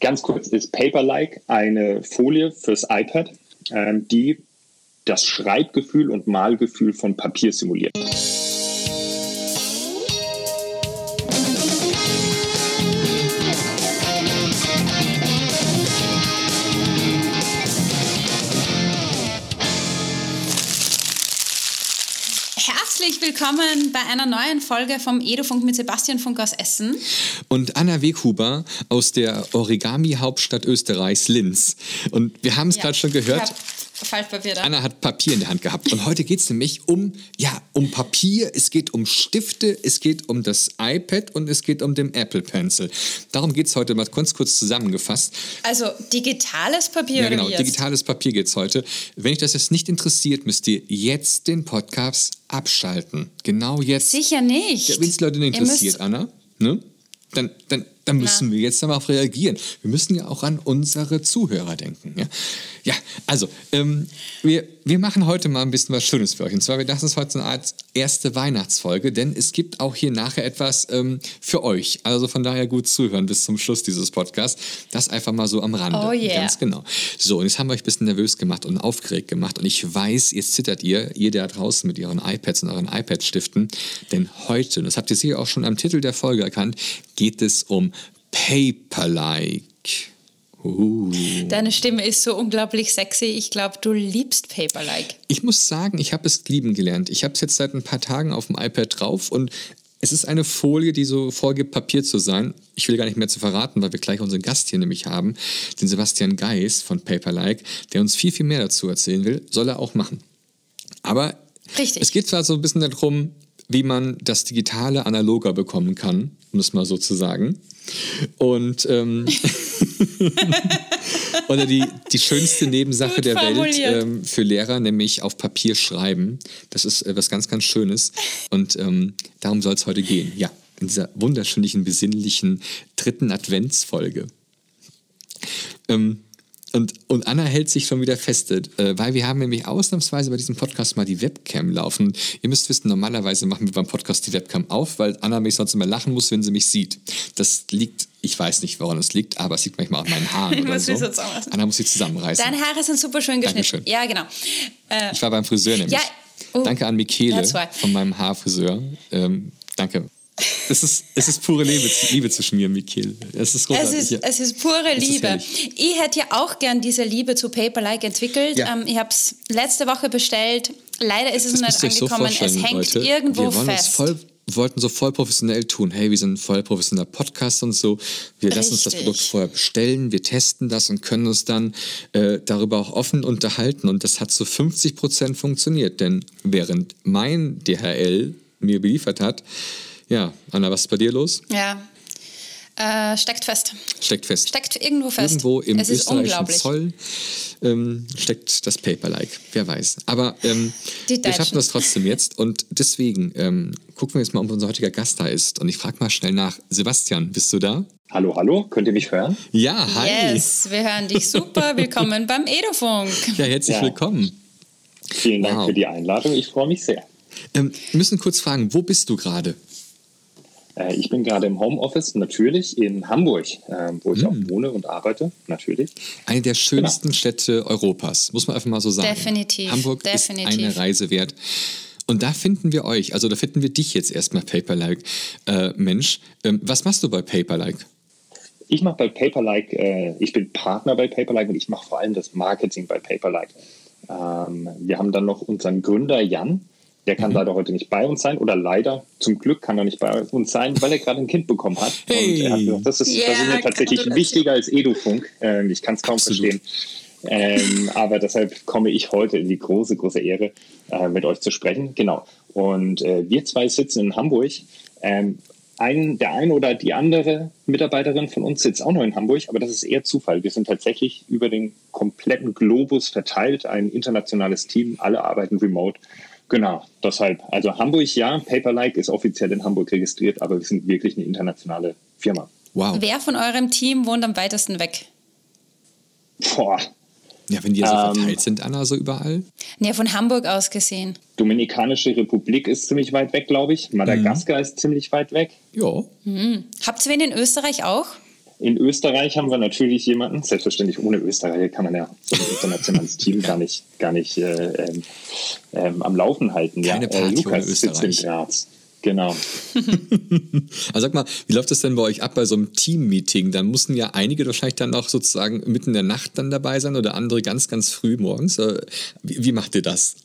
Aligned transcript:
Ganz 0.00 0.22
kurz, 0.22 0.48
ist 0.48 0.72
Paperlike 0.72 1.40
eine 1.46 2.02
Folie 2.02 2.52
fürs 2.52 2.84
iPad, 2.88 3.30
ähm, 3.72 4.06
die 4.08 4.38
das 5.04 5.24
Schreibgefühl 5.24 6.10
und 6.10 6.26
Malgefühl 6.26 6.92
von 6.92 7.16
Papier 7.16 7.52
simuliert. 7.52 7.96
Willkommen 23.28 23.92
bei 23.92 24.00
einer 24.10 24.24
neuen 24.24 24.62
Folge 24.62 24.98
vom 24.98 25.20
Edufunk 25.20 25.62
mit 25.62 25.76
Sebastian 25.76 26.18
Funk 26.18 26.40
aus 26.40 26.54
Essen. 26.54 26.96
Und 27.48 27.76
Anna 27.76 28.00
Weghuber 28.00 28.64
aus 28.88 29.12
der 29.12 29.46
Origami-Hauptstadt 29.52 30.64
Österreichs, 30.64 31.28
Linz. 31.28 31.76
Und 32.10 32.42
wir 32.42 32.56
haben 32.56 32.68
es 32.68 32.76
Ja, 32.76 32.82
gerade 32.84 32.94
schon 32.94 33.12
gehört. 33.12 33.52
Faltpapier 34.04 34.54
da. 34.54 34.62
Anna 34.62 34.82
hat 34.82 35.00
Papier 35.00 35.34
in 35.34 35.40
der 35.40 35.48
Hand 35.48 35.62
gehabt. 35.62 35.92
Und 35.92 36.04
heute 36.06 36.24
geht 36.24 36.40
es 36.40 36.50
nämlich 36.50 36.86
um, 36.86 37.12
ja, 37.36 37.62
um 37.72 37.90
Papier, 37.90 38.52
es 38.54 38.70
geht 38.70 38.94
um 38.94 39.06
Stifte, 39.06 39.78
es 39.82 40.00
geht 40.00 40.28
um 40.28 40.42
das 40.42 40.70
iPad 40.80 41.34
und 41.34 41.48
es 41.48 41.62
geht 41.62 41.82
um 41.82 41.94
den 41.94 42.14
Apple 42.14 42.42
Pencil. 42.42 42.90
Darum 43.32 43.52
geht 43.52 43.66
es 43.66 43.76
heute 43.76 43.94
mal 43.94 44.06
ganz 44.06 44.34
kurz 44.34 44.58
zusammengefasst. 44.58 45.34
Also 45.62 45.86
digitales 46.12 46.88
Papier 46.88 47.22
Ja, 47.22 47.28
genau, 47.28 47.46
oder 47.46 47.58
wie 47.58 47.64
digitales 47.64 48.02
Papier 48.02 48.32
geht 48.32 48.46
es 48.46 48.56
heute. 48.56 48.84
Wenn 49.16 49.32
euch 49.32 49.38
das 49.38 49.52
jetzt 49.52 49.70
nicht 49.70 49.88
interessiert, 49.88 50.46
müsst 50.46 50.66
ihr 50.68 50.82
jetzt 50.86 51.48
den 51.48 51.64
Podcast 51.64 52.38
abschalten. 52.48 53.30
Genau 53.42 53.82
jetzt. 53.82 54.10
Sicher 54.10 54.40
nicht. 54.40 54.88
Ja, 54.88 55.00
Wenn 55.00 55.08
es 55.08 55.20
Leute 55.20 55.38
nicht 55.38 55.58
interessiert, 55.58 56.00
Anna, 56.00 56.28
ne? 56.58 56.80
dann, 57.32 57.50
dann, 57.68 57.84
dann 58.04 58.18
müssen 58.18 58.50
wir 58.50 58.58
jetzt 58.58 58.82
darauf 58.82 59.08
reagieren. 59.08 59.58
Wir 59.82 59.90
müssen 59.90 60.14
ja 60.14 60.28
auch 60.28 60.42
an 60.42 60.58
unsere 60.58 61.20
Zuhörer 61.20 61.76
denken. 61.76 62.14
Ja, 62.16 62.26
ja 62.88 62.94
also, 63.26 63.48
ähm, 63.72 64.06
wir, 64.42 64.66
wir 64.84 64.98
machen 64.98 65.26
heute 65.26 65.48
mal 65.48 65.62
ein 65.62 65.70
bisschen 65.70 65.94
was 65.94 66.04
Schönes 66.04 66.34
für 66.34 66.44
euch. 66.44 66.54
Und 66.54 66.62
zwar, 66.62 66.78
wir 66.78 66.84
dachten 66.84 67.04
es 67.04 67.16
heute 67.16 67.32
so 67.32 67.38
eine 67.40 67.48
Art 67.48 67.74
erste 67.94 68.34
Weihnachtsfolge, 68.34 69.12
denn 69.12 69.34
es 69.36 69.52
gibt 69.52 69.80
auch 69.80 69.94
hier 69.94 70.10
nachher 70.10 70.44
etwas 70.44 70.86
ähm, 70.90 71.20
für 71.40 71.62
euch. 71.62 72.00
Also 72.04 72.28
von 72.28 72.42
daher 72.42 72.66
gut 72.66 72.88
zuhören 72.88 73.26
bis 73.26 73.44
zum 73.44 73.58
Schluss 73.58 73.82
dieses 73.82 74.10
Podcasts. 74.10 74.62
Das 74.90 75.08
einfach 75.08 75.32
mal 75.32 75.46
so 75.46 75.62
am 75.62 75.74
Rande. 75.74 75.98
Oh 75.98 76.12
yeah. 76.12 76.40
Ganz 76.40 76.58
genau. 76.58 76.84
So, 77.18 77.38
und 77.38 77.44
jetzt 77.44 77.58
haben 77.58 77.68
wir 77.68 77.74
euch 77.74 77.82
ein 77.82 77.84
bisschen 77.84 78.06
nervös 78.06 78.38
gemacht 78.38 78.64
und 78.64 78.78
aufgeregt 78.78 79.28
gemacht. 79.28 79.58
Und 79.58 79.66
ich 79.66 79.94
weiß, 79.94 80.32
jetzt 80.32 80.54
zittert 80.54 80.82
ihr, 80.82 81.14
ihr 81.16 81.30
da 81.30 81.46
draußen 81.46 81.86
mit 81.86 81.98
euren 82.00 82.22
iPads 82.24 82.62
und 82.62 82.70
euren 82.70 82.88
iPad-Stiften. 82.88 83.68
Denn 84.12 84.30
heute, 84.48 84.80
und 84.80 84.86
das 84.86 84.96
habt 84.96 85.10
ihr 85.10 85.16
sicher 85.16 85.38
auch 85.38 85.46
schon 85.46 85.64
am 85.64 85.76
Titel 85.76 86.00
der 86.00 86.12
Folge 86.12 86.44
erkannt, 86.44 86.76
geht 87.16 87.42
es 87.42 87.62
um 87.64 87.92
Paperlike. 88.30 89.64
Uh. 90.64 91.12
Deine 91.48 91.70
Stimme 91.70 92.04
ist 92.04 92.22
so 92.22 92.36
unglaublich 92.36 92.92
sexy. 92.92 93.26
Ich 93.26 93.50
glaube, 93.50 93.76
du 93.80 93.92
liebst 93.92 94.48
Paperlike. 94.48 95.14
Ich 95.28 95.42
muss 95.42 95.68
sagen, 95.68 95.98
ich 95.98 96.12
habe 96.12 96.26
es 96.26 96.42
lieben 96.48 96.74
gelernt. 96.74 97.10
Ich 97.10 97.22
habe 97.24 97.34
es 97.34 97.40
jetzt 97.40 97.56
seit 97.56 97.74
ein 97.74 97.82
paar 97.82 98.00
Tagen 98.00 98.32
auf 98.32 98.48
dem 98.48 98.56
iPad 98.58 98.98
drauf 98.98 99.30
und 99.30 99.50
es 100.00 100.12
ist 100.12 100.26
eine 100.26 100.44
Folie, 100.44 100.92
die 100.92 101.04
so 101.04 101.30
vorgibt, 101.30 101.72
Papier 101.72 102.04
zu 102.04 102.18
sein. 102.18 102.54
Ich 102.76 102.88
will 102.88 102.96
gar 102.96 103.04
nicht 103.04 103.16
mehr 103.16 103.28
zu 103.28 103.40
verraten, 103.40 103.82
weil 103.82 103.92
wir 103.92 103.98
gleich 103.98 104.20
unseren 104.20 104.42
Gast 104.42 104.70
hier 104.70 104.78
nämlich 104.78 105.06
haben, 105.06 105.34
den 105.80 105.88
Sebastian 105.88 106.36
Geis 106.36 106.82
von 106.82 107.00
Paperlike, 107.00 107.64
der 107.92 108.00
uns 108.00 108.14
viel, 108.14 108.30
viel 108.30 108.46
mehr 108.46 108.60
dazu 108.60 108.88
erzählen 108.88 109.24
will. 109.24 109.44
Soll 109.50 109.68
er 109.68 109.80
auch 109.80 109.94
machen. 109.94 110.20
Aber 111.02 111.36
Richtig. 111.76 112.00
es 112.02 112.12
geht 112.12 112.28
zwar 112.28 112.44
so 112.44 112.54
ein 112.54 112.62
bisschen 112.62 112.80
darum, 112.80 113.32
wie 113.68 113.82
man 113.82 114.16
das 114.22 114.44
Digitale 114.44 115.04
analoger 115.04 115.52
bekommen 115.52 115.94
kann, 115.94 116.36
um 116.52 116.60
es 116.60 116.72
mal 116.72 116.86
so 116.86 116.96
zu 116.96 117.14
sagen. 117.14 117.58
Und 118.38 118.86
ähm, 118.90 119.26
oder 121.48 121.66
die, 121.66 121.84
die 122.12 122.18
schönste 122.18 122.66
Nebensache 122.66 123.16
Gut 123.16 123.24
der 123.24 123.36
Welt 123.36 123.56
formuliert. 123.56 124.02
ähm, 124.02 124.24
für 124.24 124.42
Lehrer, 124.42 124.80
nämlich 124.80 125.22
auf 125.22 125.38
Papier 125.38 125.74
schreiben. 125.74 126.38
Das 126.70 126.84
ist 126.84 127.02
äh, 127.02 127.16
was 127.16 127.30
ganz, 127.30 127.48
ganz 127.48 127.64
Schönes. 127.64 128.12
Und 128.50 128.76
ähm, 128.76 129.14
darum 129.40 129.62
soll 129.62 129.74
es 129.74 129.86
heute 129.86 130.02
gehen. 130.02 130.32
Ja, 130.36 130.50
in 130.80 130.88
dieser 130.88 131.08
wunderschönen, 131.14 131.84
besinnlichen 131.84 132.62
dritten 132.96 133.32
Adventsfolge. 133.32 134.26
Ähm, 135.88 136.20
und, 136.72 136.92
und 137.06 137.26
Anna 137.26 137.44
hält 137.44 137.70
sich 137.70 137.86
schon 137.86 138.00
wieder 138.02 138.16
fest, 138.16 138.50
äh, 138.50 138.62
weil 138.98 139.14
wir 139.14 139.26
haben 139.26 139.38
nämlich 139.38 139.66
ausnahmsweise 139.66 140.30
bei 140.30 140.36
diesem 140.36 140.54
Podcast 140.54 140.96
mal 140.96 141.06
die 141.06 141.20
Webcam 141.22 141.70
laufen. 141.70 142.12
Ihr 142.42 142.48
müsst 142.50 142.68
wissen, 142.68 142.88
normalerweise 142.88 143.46
machen 143.46 143.66
wir 143.66 143.72
beim 143.72 143.86
Podcast 143.86 144.26
die 144.26 144.32
Webcam 144.34 144.70
auf, 144.70 144.98
weil 144.98 145.16
Anna 145.22 145.40
mich 145.40 145.54
sonst 145.54 145.74
immer 145.74 145.86
lachen 145.86 146.12
muss, 146.12 146.30
wenn 146.30 146.42
sie 146.42 146.50
mich 146.50 146.66
sieht. 146.66 146.98
Das 147.36 147.64
liegt, 147.70 148.08
ich 148.20 148.38
weiß 148.38 148.60
nicht, 148.62 148.80
woran 148.80 148.98
es 148.98 149.14
liegt, 149.14 149.40
aber 149.40 149.54
es 149.54 149.64
liegt 149.64 149.78
manchmal 149.78 150.02
an 150.02 150.10
meinen 150.10 150.30
Haaren 150.32 150.62
oder 150.68 150.78
so. 150.78 150.92
Anna 151.50 151.64
muss 151.64 151.78
sich 151.78 151.88
zusammenreißen. 151.90 152.44
Deine 152.44 152.60
Haare 152.62 152.82
sind 152.84 152.98
super 152.98 153.22
schön 153.22 153.40
geschnitten. 153.40 153.70
Dankeschön. 153.70 153.82
Ja, 153.86 154.04
genau. 154.04 154.24
Äh, 154.90 155.12
Ich 155.12 155.22
war 155.22 155.30
beim 155.30 155.44
Friseur 155.44 155.78
nämlich. 155.78 155.92
Ja, 155.98 156.04
oh. 156.52 156.62
Danke 156.62 156.86
an 156.86 156.96
Michele 156.96 157.42
von 157.72 157.92
meinem 157.92 158.16
Haarfriseur. 158.18 158.82
Ähm, 159.10 159.52
danke. 159.76 160.10
Es 160.68 160.82
ist, 160.82 161.04
es 161.14 161.28
ist 161.28 161.42
pure 161.42 161.64
Liebe, 161.64 161.90
Liebe 162.10 162.30
zwischen 162.30 162.58
mir 162.58 162.66
und 162.66 162.74
Michele. 162.74 163.14
Es 163.32 163.54
ist 163.54 163.70
es, 163.70 163.92
ist, 163.92 164.12
es 164.12 164.40
ist 164.40 164.58
pure 164.60 164.92
ist 164.96 165.06
Liebe. 165.06 165.28
herrlich. 165.28 165.72
ich 165.76 166.00
hätte 166.00 166.20
ja 166.20 166.26
auch 166.30 166.58
gern 166.58 166.80
diese 166.80 167.02
Liebe 167.02 167.34
zu 167.34 167.48
Paperlike 167.48 168.06
entwickelt. 168.06 168.58
Ja. 168.58 168.74
Ähm, 168.74 168.84
ich 168.86 168.96
habe 168.98 169.08
es 169.10 169.36
letzte 169.48 169.86
Woche 169.86 170.08
bestellt. 170.08 170.72
Leider 171.00 171.34
ist 171.34 171.44
es 171.44 171.52
Das 171.52 171.60
noch 171.60 171.68
nicht 171.68 171.84
euch 171.84 171.94
so 171.94 172.06
angekommen. 172.06 172.36
es 172.40 172.62
hängt 172.62 172.94
Leute. 172.94 172.98
irgendwo 173.00 173.52
wir 173.52 173.52
fest. 173.52 173.88
Voll, 173.88 174.18
wollten 174.54 174.80
so 174.80 174.88
voll 174.88 175.12
professionell 175.12 175.64
tun. 175.64 175.90
Hey, 175.90 176.10
wir 176.10 176.18
sind 176.18 176.38
voll 176.38 176.62
professioneller 176.62 177.06
Podcast 177.06 177.62
und 177.62 177.72
so. 177.72 177.98
Wir 178.40 178.50
lassen 178.50 178.72
uns 178.72 178.84
das 178.84 178.94
Richtig. 178.94 179.06
Produkt 179.06 179.24
vorher 179.24 179.48
bestellen, 179.48 180.12
wir 180.12 180.22
testen 180.22 180.68
das 180.68 180.90
und 180.90 181.02
können 181.02 181.26
uns 181.26 181.44
dann 181.44 181.74
äh, 182.12 182.38
darüber 182.44 182.78
auch 182.78 182.92
offen 182.92 183.24
unterhalten. 183.24 183.88
Und 183.88 184.04
das 184.04 184.20
hat 184.20 184.30
zu 184.30 184.44
50 184.44 184.96
Prozent 184.96 185.36
funktioniert. 185.36 186.00
Denn 186.00 186.24
während 186.44 186.94
mein 187.04 187.58
DHL 187.64 188.34
mir 188.60 188.80
beliefert 188.80 189.20
hat, 189.20 189.42
ja, 190.08 190.32
Anna, 190.52 190.70
was 190.70 190.82
ist 190.82 190.88
bei 190.88 190.96
dir 190.96 191.12
los? 191.12 191.42
Ja. 191.50 191.80
Äh, 192.76 193.16
steckt 193.16 193.44
fest. 193.44 193.74
Steckt 194.00 194.24
fest. 194.26 194.48
Steckt 194.50 194.76
irgendwo 194.76 195.10
fest. 195.10 195.32
Irgendwo 195.34 195.60
im 195.62 195.78
es 195.80 195.88
ist 195.88 196.00
österreichischen 196.02 196.38
unglaublich. 196.38 196.58
Zoll 196.58 196.92
ähm, 197.62 198.06
steckt 198.16 198.64
das 198.68 198.78
Paperlike. 198.78 199.32
Wer 199.52 199.66
weiß. 199.66 199.96
Aber 200.06 200.36
ähm, 200.44 200.72
Die 201.08 201.22
wir 201.22 201.32
schaffen 201.32 201.56
das 201.56 201.68
trotzdem 201.68 202.06
jetzt. 202.06 202.38
Und 202.38 202.66
deswegen 202.70 203.32
ähm, 203.34 203.72
gucken 203.96 204.14
wir 204.14 204.20
jetzt 204.20 204.32
mal, 204.32 204.40
ob 204.40 204.50
unser 204.52 204.68
heutiger 204.68 204.90
Gast 204.90 205.18
da 205.18 205.26
ist. 205.26 205.58
Und 205.58 205.68
ich 205.68 205.76
frage 205.76 205.96
mal 205.98 206.08
schnell 206.08 206.30
nach. 206.32 206.56
Sebastian, 206.70 207.32
bist 207.32 207.52
du 207.52 207.58
da? 207.58 207.84
Hallo, 208.12 208.36
hallo, 208.36 208.62
könnt 208.70 208.86
ihr 208.86 208.92
mich 208.92 209.10
hören? 209.10 209.36
Ja, 209.50 209.86
hi. 209.96 210.32
Yes, 210.34 210.68
wir 210.70 210.84
hören 210.88 211.08
dich 211.08 211.28
super. 211.28 211.72
Willkommen 211.76 212.28
beim 212.28 212.46
Edofunk. 212.46 213.10
Ja, 213.36 213.44
herzlich 213.44 213.76
Ja. 213.76 213.82
willkommen. 213.82 214.40
Vielen 215.10 215.42
Dank 215.42 215.58
Wow. 215.58 215.66
für 215.66 215.74
die 215.74 215.86
Einladung, 215.86 216.32
ich 216.32 216.46
freue 216.46 216.68
mich 216.68 216.84
sehr. 216.84 217.02
Ähm, 217.54 217.72
wir 217.90 217.98
müssen 217.98 218.18
kurz 218.18 218.40
fragen, 218.40 218.72
wo 218.72 218.82
bist 218.82 219.10
du 219.10 219.16
gerade? 219.16 219.54
Äh, 220.78 220.94
ich 220.94 221.08
bin 221.10 221.24
gerade 221.24 221.46
im 221.46 221.58
Homeoffice, 221.60 222.14
natürlich 222.14 222.78
in 222.78 223.08
Hamburg, 223.08 223.46
äh, 223.68 223.92
wo 224.02 224.14
ich 224.14 224.24
auch 224.24 224.34
wohne 224.48 224.70
und 224.70 224.86
arbeite, 224.86 225.32
natürlich. 225.46 225.90
Eine 226.26 226.42
der 226.42 226.54
schönsten 226.54 227.12
Städte 227.12 227.66
Europas, 227.66 228.32
muss 228.32 228.46
man 228.46 228.56
einfach 228.56 228.70
mal 228.70 228.80
so 228.80 228.90
sagen. 228.90 229.08
Definitiv, 229.08 229.70
Hamburg 229.70 230.02
definitiv. 230.02 230.50
ist 230.50 230.58
eine 230.58 230.76
Reise 230.76 231.10
wert. 231.10 231.34
Und 232.06 232.22
da 232.22 232.32
finden 232.32 232.72
wir 232.72 232.84
euch, 232.84 233.12
also 233.12 233.28
da 233.28 233.36
finden 233.36 233.60
wir 233.60 233.68
dich 233.68 233.92
jetzt 233.92 234.10
erstmal, 234.10 234.42
Paperlike. 234.42 235.02
Äh, 235.46 235.72
Mensch, 235.76 236.20
ähm, 236.42 236.60
was 236.62 236.84
machst 236.84 237.02
du 237.02 237.10
bei 237.10 237.20
Paperlike? 237.20 237.78
Ich 238.68 238.82
mache 238.82 238.96
bei 238.96 239.08
Paperlike, 239.08 239.76
äh, 239.78 240.14
ich 240.18 240.32
bin 240.32 240.50
Partner 240.52 240.94
bei 240.94 241.08
Paperlike 241.08 241.50
und 241.50 241.56
ich 241.56 241.68
mache 241.68 241.86
vor 241.86 242.00
allem 242.00 242.14
das 242.14 242.34
Marketing 242.34 242.86
bei 242.86 242.98
Paperlike. 242.98 243.52
Ähm, 244.08 244.68
wir 244.78 244.98
haben 244.98 245.12
dann 245.12 245.26
noch 245.26 245.42
unseren 245.42 245.82
Gründer 245.82 246.20
Jan, 246.20 246.62
der 247.08 247.16
Mhm. 247.16 247.22
kann 247.22 247.32
leider 247.32 247.54
heute 247.54 247.72
nicht 247.72 247.90
bei 247.90 248.06
uns 248.06 248.22
sein 248.22 248.38
oder 248.38 248.54
leider, 248.54 249.04
zum 249.18 249.38
Glück 249.38 249.62
kann 249.62 249.78
er 249.78 249.84
nicht 249.84 249.98
bei 249.98 250.22
uns 250.22 250.52
sein, 250.52 250.80
weil 250.80 250.92
er 250.92 250.98
gerade 250.98 251.20
ein 251.20 251.26
Kind 251.26 251.46
bekommen 251.46 251.80
hat. 251.80 251.92
Hey. 252.06 252.34
Und 252.34 252.40
er 252.40 252.52
hat 252.52 252.58
gesagt, 252.60 252.86
das 252.86 253.00
ist, 253.00 253.18
das 253.26 253.38
ist 253.40 253.48
mir 253.48 253.60
tatsächlich 253.60 254.14
wichtiger 254.14 254.52
als 254.52 254.68
Edufunk. 254.68 255.28
Ähm, 255.40 255.70
ich 255.70 255.82
kann 255.82 255.94
es 255.94 256.02
kaum 256.02 256.16
Absolut. 256.16 256.40
verstehen. 256.40 256.60
Ähm, 257.24 257.90
aber 257.94 258.20
deshalb 258.20 258.64
komme 258.64 258.90
ich 258.90 259.10
heute 259.10 259.38
in 259.38 259.48
die 259.48 259.58
große, 259.58 259.96
große 259.96 260.20
Ehre, 260.20 260.52
äh, 260.90 261.08
mit 261.08 261.24
euch 261.24 261.40
zu 261.40 261.50
sprechen. 261.50 261.94
Genau. 261.96 262.24
Und 262.52 263.02
äh, 263.02 263.28
wir 263.28 263.44
zwei 263.44 263.66
sitzen 263.68 264.00
in 264.00 264.16
Hamburg. 264.16 264.52
Ähm, 265.02 265.38
ein, 265.78 266.18
der 266.18 266.32
eine 266.32 266.52
oder 266.54 266.74
die 266.74 266.92
andere 266.92 267.50
Mitarbeiterin 267.66 268.28
von 268.28 268.42
uns 268.42 268.62
sitzt 268.62 268.82
auch 268.82 268.92
noch 268.92 269.02
in 269.02 269.14
Hamburg, 269.14 269.42
aber 269.48 269.60
das 269.60 269.70
ist 269.70 269.84
eher 269.84 270.02
Zufall. 270.04 270.42
Wir 270.42 270.50
sind 270.50 270.66
tatsächlich 270.66 271.24
über 271.28 271.48
den 271.48 271.72
kompletten 271.92 272.52
Globus 272.52 273.08
verteilt, 273.08 273.64
ein 273.64 273.90
internationales 273.90 274.66
Team, 274.66 274.96
alle 274.98 275.24
arbeiten 275.24 275.58
remote. 275.58 276.00
Genau, 276.48 276.84
deshalb, 277.02 277.42
also 277.50 277.76
Hamburg 277.78 278.14
ja, 278.14 278.38
Paperlike 278.38 278.98
ist 278.98 279.10
offiziell 279.10 279.52
in 279.52 279.64
Hamburg 279.64 279.92
registriert, 279.92 280.40
aber 280.40 280.58
wir 280.58 280.64
sind 280.64 280.86
wirklich 280.88 281.16
eine 281.16 281.26
internationale 281.26 281.94
Firma. 282.16 282.48
Wow. 282.74 282.96
Wer 283.00 283.20
von 283.20 283.36
eurem 283.36 283.70
Team 283.70 284.06
wohnt 284.06 284.24
am 284.24 284.36
weitesten 284.36 284.78
weg? 284.78 285.06
Boah, 286.56 286.78
Ja, 287.50 287.64
wenn 287.64 287.72
die 287.72 287.80
so 287.80 287.86
Ähm, 287.86 288.14
verteilt 288.14 288.40
sind, 288.40 288.62
Anna, 288.62 288.84
so 288.84 288.94
überall. 288.94 289.42
Ne, 289.78 289.94
von 289.94 290.12
Hamburg 290.12 290.46
aus 290.46 290.70
gesehen. 290.70 291.14
Dominikanische 291.36 292.16
Republik 292.16 292.68
ist 292.68 292.88
ziemlich 292.88 293.12
weit 293.12 293.32
weg, 293.32 293.46
glaube 293.46 293.72
ich. 293.72 293.92
Madagaskar 293.92 294.60
ist 294.60 294.78
ziemlich 294.78 295.12
weit 295.12 295.32
weg. 295.32 295.52
Ja. 295.72 296.04
Habt 296.86 297.06
ihr 297.06 297.12
wen 297.12 297.20
in 297.20 297.32
Österreich 297.32 297.84
auch? 297.84 298.06
In 298.60 298.76
Österreich 298.76 299.36
haben 299.36 299.50
wir 299.50 299.58
natürlich 299.58 300.04
jemanden, 300.06 300.42
selbstverständlich 300.42 300.98
ohne 300.98 301.18
Österreich 301.18 301.70
kann 301.70 301.84
man 301.84 301.94
ja 301.94 302.10
so 302.22 302.34
ein 302.34 302.50
internationales 302.50 303.16
Team 303.16 303.40
gar 303.42 303.56
nicht, 303.56 303.84
gar 303.98 304.12
nicht 304.12 304.36
äh, 304.38 304.72
ähm, 304.84 305.02
ähm, 305.72 306.02
am 306.02 306.16
Laufen 306.16 306.54
halten. 306.54 306.82
Keine 306.82 307.04
ja, 307.04 307.20
Party 307.20 307.34
äh, 307.34 307.36
Lukas 307.36 307.66
sitzt 307.66 308.02
in. 308.02 308.10
Graz. 308.10 308.66
Genau. 309.02 309.34
Also 310.92 311.06
sag 311.06 311.14
mal, 311.14 311.24
wie 311.46 311.52
läuft 311.52 311.70
das 311.70 311.80
denn 311.80 311.94
bei 311.94 312.02
euch 312.02 312.22
ab 312.22 312.34
bei 312.34 312.44
so 312.44 312.54
einem 312.54 312.72
Team-Meeting? 312.72 313.52
Dann 313.52 313.66
mussten 313.66 313.94
ja 313.94 314.10
einige 314.12 314.44
wahrscheinlich 314.46 314.74
dann 314.74 314.90
noch 314.90 315.08
sozusagen 315.08 315.62
mitten 315.70 315.90
in 315.90 315.94
der 315.94 316.02
Nacht 316.02 316.32
dann 316.34 316.50
dabei 316.50 316.80
sein 316.80 316.96
oder 316.96 317.14
andere 317.14 317.42
ganz, 317.42 317.68
ganz 317.68 317.90
früh 317.90 318.16
morgens. 318.16 318.58
Äh, 318.58 318.80
Wie, 319.22 319.44
wie 319.44 319.52
macht 319.52 319.74
ihr 319.74 319.82
das? 319.82 320.16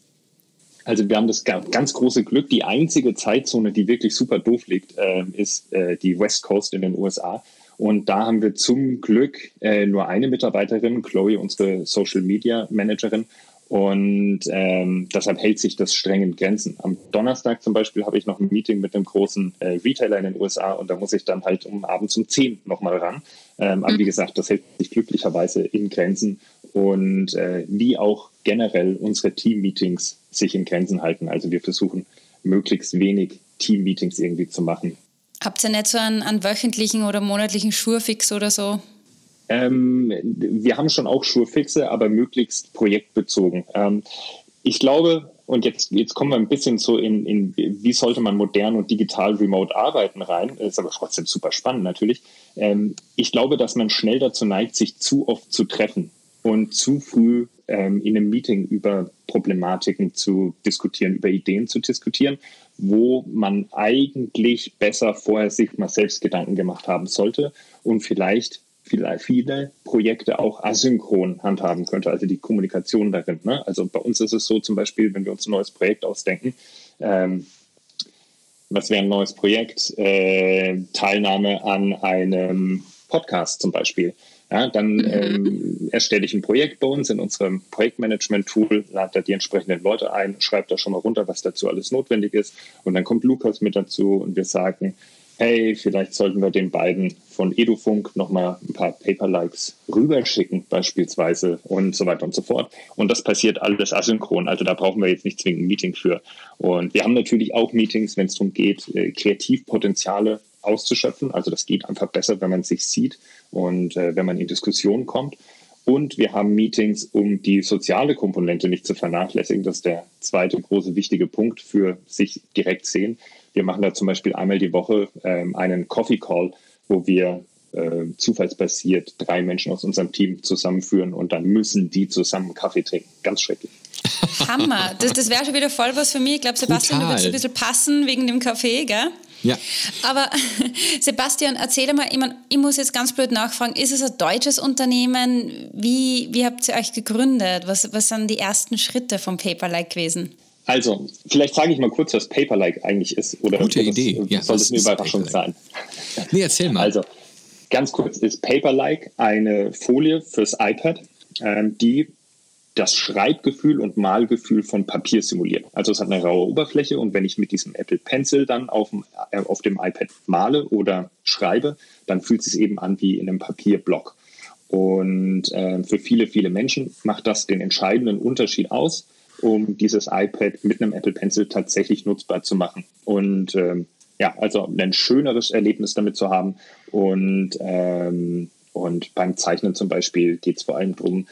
Also 0.85 1.07
wir 1.07 1.15
haben 1.15 1.27
das 1.27 1.43
ga- 1.43 1.59
ganz 1.71 1.93
große 1.93 2.23
Glück. 2.23 2.49
Die 2.49 2.63
einzige 2.63 3.13
Zeitzone, 3.13 3.71
die 3.71 3.87
wirklich 3.87 4.15
super 4.15 4.39
doof 4.39 4.67
liegt, 4.67 4.95
ähm, 4.97 5.33
ist 5.35 5.71
äh, 5.71 5.95
die 5.97 6.19
West 6.19 6.43
Coast 6.43 6.73
in 6.73 6.81
den 6.81 6.97
USA. 6.97 7.43
Und 7.83 8.07
da 8.07 8.27
haben 8.27 8.41
wir 8.41 8.55
zum 8.55 9.01
Glück 9.01 9.51
äh, 9.59 9.85
nur 9.85 10.07
eine 10.07 10.29
Mitarbeiterin, 10.29 11.01
Chloe, 11.01 11.37
unsere 11.37 11.85
Social 11.85 12.21
Media 12.21 12.65
Managerin. 12.71 13.25
Und 13.67 14.39
ähm, 14.49 15.09
deshalb 15.13 15.37
hält 15.39 15.59
sich 15.59 15.75
das 15.75 15.93
streng 15.93 16.23
in 16.23 16.37
Grenzen. 16.37 16.77
Am 16.81 16.95
Donnerstag 17.11 17.61
zum 17.61 17.73
Beispiel 17.73 18.05
habe 18.05 18.17
ich 18.17 18.25
noch 18.25 18.39
ein 18.39 18.47
Meeting 18.49 18.79
mit 18.79 18.95
einem 18.95 19.03
großen 19.03 19.55
äh, 19.59 19.79
Retailer 19.83 20.17
in 20.17 20.23
den 20.23 20.39
USA 20.39 20.71
und 20.71 20.89
da 20.89 20.95
muss 20.95 21.11
ich 21.11 21.25
dann 21.25 21.43
halt 21.43 21.65
um 21.65 21.83
abends 21.83 22.15
um 22.15 22.25
10 22.25 22.61
nochmal 22.63 22.95
ran. 22.99 23.21
Ähm, 23.59 23.83
aber 23.83 23.97
wie 23.97 24.05
gesagt, 24.05 24.37
das 24.37 24.49
hält 24.49 24.63
sich 24.77 24.89
glücklicherweise 24.89 25.63
in 25.63 25.89
Grenzen 25.89 26.39
und 26.71 27.33
äh, 27.33 27.65
wie 27.67 27.97
auch 27.97 28.29
generell 28.45 28.95
unsere 28.95 29.33
Team-Meetings 29.33 30.19
sich 30.31 30.55
in 30.55 30.63
Grenzen 30.63 31.01
halten. 31.01 31.27
Also 31.27 31.51
wir 31.51 31.59
versuchen 31.59 32.05
möglichst 32.43 32.97
wenig 32.97 33.39
Team-Meetings 33.59 34.19
irgendwie 34.19 34.47
zu 34.47 34.61
machen. 34.61 34.95
Habt 35.43 35.63
ihr 35.63 35.69
nicht 35.69 35.87
so 35.87 35.97
einen, 35.97 36.21
einen 36.21 36.43
wöchentlichen 36.43 37.03
oder 37.03 37.21
monatlichen 37.21 37.71
Schurfix 37.71 38.31
oder 38.31 38.49
so? 38.49 38.79
Ähm, 39.49 40.13
wir 40.23 40.77
haben 40.77 40.89
schon 40.89 41.07
auch 41.07 41.23
Schurfixe, 41.23 41.91
aber 41.91 42.09
möglichst 42.09 42.73
projektbezogen. 42.73 43.65
Ähm, 43.73 44.03
ich 44.63 44.79
glaube, 44.79 45.31
und 45.45 45.65
jetzt, 45.65 45.91
jetzt 45.91 46.13
kommen 46.13 46.31
wir 46.31 46.37
ein 46.37 46.47
bisschen 46.47 46.77
so 46.77 46.97
in, 46.97 47.25
in, 47.25 47.53
wie 47.55 47.93
sollte 47.93 48.21
man 48.21 48.37
modern 48.37 48.75
und 48.75 48.89
digital 48.89 49.35
remote 49.35 49.75
arbeiten 49.75 50.21
rein. 50.21 50.49
Ist 50.57 50.79
aber 50.79 50.89
trotzdem 50.89 51.25
super 51.25 51.51
spannend 51.51 51.83
natürlich. 51.83 52.21
Ähm, 52.55 52.95
ich 53.15 53.31
glaube, 53.31 53.57
dass 53.57 53.75
man 53.75 53.89
schnell 53.89 54.19
dazu 54.19 54.45
neigt, 54.45 54.75
sich 54.75 54.97
zu 54.97 55.27
oft 55.27 55.51
zu 55.51 55.65
treffen 55.65 56.11
und 56.43 56.73
zu 56.73 56.99
früh 57.01 57.47
ähm, 57.67 58.01
in 58.01 58.15
einem 58.15 58.29
Meeting 58.29 58.65
über 58.65 59.09
Problematiken 59.27 60.13
zu 60.13 60.55
diskutieren, 60.65 61.15
über 61.15 61.29
Ideen 61.29 61.67
zu 61.67 61.79
diskutieren, 61.79 62.37
wo 62.77 63.23
man 63.27 63.67
eigentlich 63.71 64.75
besser 64.79 65.13
vorher 65.13 65.49
sich 65.49 65.77
mal 65.77 65.89
selbst 65.89 66.21
Gedanken 66.21 66.55
gemacht 66.55 66.87
haben 66.87 67.07
sollte 67.07 67.53
und 67.83 68.01
vielleicht 68.01 68.61
viele, 68.83 69.17
viele 69.19 69.71
Projekte 69.83 70.39
auch 70.39 70.63
asynchron 70.63 71.41
handhaben 71.41 71.85
könnte, 71.85 72.11
also 72.11 72.25
die 72.25 72.37
Kommunikation 72.37 73.11
darin. 73.11 73.39
Ne? 73.43 73.65
Also 73.65 73.85
bei 73.85 73.99
uns 73.99 74.19
ist 74.19 74.33
es 74.33 74.45
so 74.45 74.59
zum 74.59 74.75
Beispiel, 74.75 75.13
wenn 75.13 75.25
wir 75.25 75.31
uns 75.31 75.47
ein 75.47 75.51
neues 75.51 75.71
Projekt 75.71 76.03
ausdenken, 76.03 76.53
ähm, 76.99 77.45
was 78.69 78.89
wäre 78.89 79.03
ein 79.03 79.09
neues 79.09 79.33
Projekt? 79.33 79.93
Äh, 79.97 80.79
Teilnahme 80.93 81.63
an 81.63 81.93
einem 81.93 82.83
Podcast 83.07 83.61
zum 83.61 83.71
Beispiel. 83.71 84.15
Ja, 84.53 84.67
dann 84.67 85.03
ähm, 85.11 85.89
erstelle 85.91 86.25
ich 86.25 86.35
ein 86.35 86.43
Projekt 86.43 86.79
bei 86.79 86.85
uns 86.85 87.09
in 87.09 87.19
unserem 87.19 87.63
Projektmanagement-Tool, 87.71 88.85
lade 88.91 89.11
da 89.15 89.21
die 89.21 89.31
entsprechenden 89.31 89.81
Leute 89.81 90.13
ein, 90.13 90.35
schreibe 90.37 90.67
da 90.69 90.77
schon 90.77 90.93
mal 90.93 90.99
runter, 90.99 91.27
was 91.27 91.41
dazu 91.41 91.67
alles 91.67 91.91
notwendig 91.91 92.35
ist. 92.35 92.53
Und 92.83 92.93
dann 92.93 93.03
kommt 93.03 93.23
Lukas 93.23 93.61
mit 93.61 93.75
dazu 93.75 94.17
und 94.17 94.35
wir 94.35 94.45
sagen, 94.45 94.93
hey, 95.37 95.73
vielleicht 95.73 96.13
sollten 96.13 96.39
wir 96.39 96.51
den 96.51 96.69
beiden 96.69 97.15
von 97.31 97.57
Edufunk 97.57 98.15
nochmal 98.15 98.57
ein 98.61 98.73
paar 98.73 98.91
Paper-Likes 98.91 99.75
rüberschicken 99.91 100.67
beispielsweise 100.69 101.59
und 101.63 101.95
so 101.95 102.05
weiter 102.05 102.23
und 102.23 102.35
so 102.35 102.43
fort. 102.43 102.71
Und 102.95 103.09
das 103.09 103.23
passiert 103.23 103.59
alles 103.59 103.91
asynchron. 103.91 104.47
Also 104.47 104.63
da 104.63 104.75
brauchen 104.75 105.01
wir 105.01 105.09
jetzt 105.09 105.25
nicht 105.25 105.41
zwingend 105.41 105.63
ein 105.63 105.67
Meeting 105.67 105.95
für. 105.95 106.21
Und 106.59 106.93
wir 106.93 107.03
haben 107.03 107.15
natürlich 107.15 107.55
auch 107.55 107.73
Meetings, 107.73 108.17
wenn 108.17 108.27
es 108.27 108.35
darum 108.35 108.53
geht, 108.53 108.87
äh, 108.93 109.09
Kreativpotenziale 109.13 110.41
auszuschöpfen. 110.63 111.31
Also 111.31 111.51
das 111.51 111.65
geht 111.65 111.85
einfach 111.85 112.07
besser, 112.07 112.41
wenn 112.41 112.49
man 112.49 112.63
sich 112.63 112.85
sieht 112.85 113.19
und 113.51 113.95
äh, 113.97 114.15
wenn 114.15 114.25
man 114.25 114.37
in 114.37 114.47
Diskussionen 114.47 115.05
kommt. 115.05 115.35
Und 115.85 116.17
wir 116.17 116.31
haben 116.31 116.55
Meetings, 116.55 117.03
um 117.03 117.41
die 117.41 117.61
soziale 117.61 118.15
Komponente 118.15 118.69
nicht 118.69 118.87
zu 118.87 118.95
vernachlässigen. 118.95 119.63
Das 119.63 119.77
ist 119.77 119.85
der 119.85 120.05
zweite 120.21 120.59
große 120.59 120.95
wichtige 120.95 121.27
Punkt 121.27 121.61
für 121.61 121.97
sich 122.07 122.41
direkt 122.55 122.85
sehen. 122.85 123.17
Wir 123.53 123.63
machen 123.63 123.81
da 123.81 123.93
zum 123.93 124.07
Beispiel 124.07 124.33
einmal 124.33 124.59
die 124.59 124.71
Woche 124.71 125.09
ähm, 125.23 125.55
einen 125.55 125.87
Coffee 125.89 126.17
Call, 126.17 126.53
wo 126.87 127.05
wir 127.05 127.43
äh, 127.73 128.05
zufallsbasiert 128.17 129.15
drei 129.17 129.41
Menschen 129.41 129.73
aus 129.73 129.83
unserem 129.83 130.11
Team 130.11 130.41
zusammenführen 130.41 131.13
und 131.13 131.33
dann 131.33 131.43
müssen 131.43 131.89
die 131.89 132.07
zusammen 132.07 132.53
Kaffee 132.53 132.83
trinken. 132.83 133.09
Ganz 133.21 133.41
schrecklich. 133.41 133.71
Hammer. 134.47 134.95
Das, 134.99 135.13
das 135.13 135.29
wäre 135.29 135.43
schon 135.45 135.53
wieder 135.53 135.69
voll 135.69 135.95
was 135.95 136.11
für 136.11 136.19
mich. 136.19 136.35
Ich 136.35 136.41
glaube, 136.41 136.57
Sebastian, 136.57 136.99
du 136.99 137.05
Total. 137.05 137.13
würdest 137.13 137.25
ein 137.25 137.31
bisschen 137.31 137.53
passen 137.53 138.07
wegen 138.07 138.27
dem 138.27 138.39
Kaffee, 138.39 138.85
gell? 138.85 139.09
Ja. 139.43 139.57
Aber 140.03 140.29
Sebastian, 141.01 141.55
erzähl 141.55 141.93
mal, 141.93 142.07
ich, 142.09 142.17
mein, 142.17 142.35
ich 142.49 142.57
muss 142.57 142.77
jetzt 142.77 142.93
ganz 142.93 143.13
blöd 143.13 143.31
nachfragen, 143.31 143.75
ist 143.75 143.91
es 143.91 144.01
ein 144.01 144.17
deutsches 144.17 144.57
Unternehmen? 144.57 145.69
Wie, 145.73 146.29
wie 146.31 146.45
habt 146.45 146.67
ihr 146.67 146.75
euch 146.75 146.93
gegründet? 146.93 147.67
Was, 147.67 147.91
was 147.93 148.07
sind 148.07 148.29
die 148.29 148.39
ersten 148.39 148.77
Schritte 148.77 149.19
vom 149.19 149.37
Paperlike 149.37 149.89
gewesen? 149.89 150.31
Also, 150.65 151.07
vielleicht 151.29 151.55
sage 151.55 151.73
ich 151.73 151.79
mal 151.79 151.89
kurz, 151.89 152.13
was 152.13 152.29
Paperlike 152.29 152.83
eigentlich 152.85 153.17
ist. 153.17 153.37
Oder 153.41 153.57
Gute 153.57 153.79
das, 153.79 153.87
Idee. 153.87 154.23
Ja, 154.29 154.41
soll 154.41 154.55
was 154.55 154.63
es 154.63 154.71
eine 154.71 154.79
Überraschung 154.79 155.25
sein? 155.25 155.53
Nee, 156.31 156.41
erzähl 156.41 156.71
mal. 156.71 156.83
Also, 156.83 157.01
ganz 157.69 157.91
kurz 157.91 158.17
ist 158.17 158.41
Paperlike 158.41 159.11
eine 159.17 159.73
Folie 159.73 160.21
fürs 160.21 160.53
iPad, 160.57 161.01
ähm, 161.41 161.77
die 161.77 162.07
das 162.75 162.95
Schreibgefühl 162.95 163.79
und 163.79 163.97
Malgefühl 163.97 164.63
von 164.63 164.85
Papier 164.85 165.21
simuliert. 165.21 165.65
Also 165.73 165.91
es 165.91 165.99
hat 165.99 166.11
eine 166.11 166.23
raue 166.23 166.47
Oberfläche 166.47 166.97
und 166.97 167.13
wenn 167.13 167.25
ich 167.25 167.37
mit 167.37 167.51
diesem 167.51 167.75
Apple 167.75 167.99
Pencil 167.99 168.45
dann 168.45 168.69
auf 168.69 168.89
dem, 168.89 169.05
äh, 169.31 169.39
auf 169.39 169.61
dem 169.61 169.79
iPad 169.81 170.07
male 170.25 170.65
oder 170.69 171.11
schreibe, 171.23 171.77
dann 172.07 172.21
fühlt 172.21 172.41
es 172.41 172.47
sich 172.47 172.61
eben 172.61 172.79
an 172.79 172.99
wie 172.99 173.19
in 173.19 173.29
einem 173.29 173.39
Papierblock. 173.39 174.15
Und 174.69 175.51
äh, 175.51 175.83
für 175.83 175.99
viele, 175.99 176.25
viele 176.25 176.49
Menschen 176.49 176.95
macht 177.03 177.27
das 177.27 177.45
den 177.45 177.61
entscheidenden 177.61 178.17
Unterschied 178.17 178.71
aus, 178.71 179.07
um 179.41 179.77
dieses 179.77 180.07
iPad 180.07 180.63
mit 180.63 180.81
einem 180.81 180.93
Apple 180.93 181.11
Pencil 181.11 181.47
tatsächlich 181.47 182.07
nutzbar 182.07 182.41
zu 182.41 182.55
machen. 182.55 182.85
Und 183.05 183.53
ähm, 183.53 183.85
ja, 184.19 184.33
also 184.39 184.67
ein 184.75 184.93
schöneres 184.93 185.51
Erlebnis 185.51 185.93
damit 185.93 186.15
zu 186.15 186.29
haben. 186.29 186.55
Und, 186.91 187.51
ähm, 187.59 188.49
und 188.71 189.13
beim 189.13 189.37
Zeichnen 189.37 189.75
zum 189.75 189.89
Beispiel 189.89 190.37
geht 190.37 190.57
es 190.57 190.63
vor 190.63 190.77
allem 190.77 190.95
darum, 190.95 191.27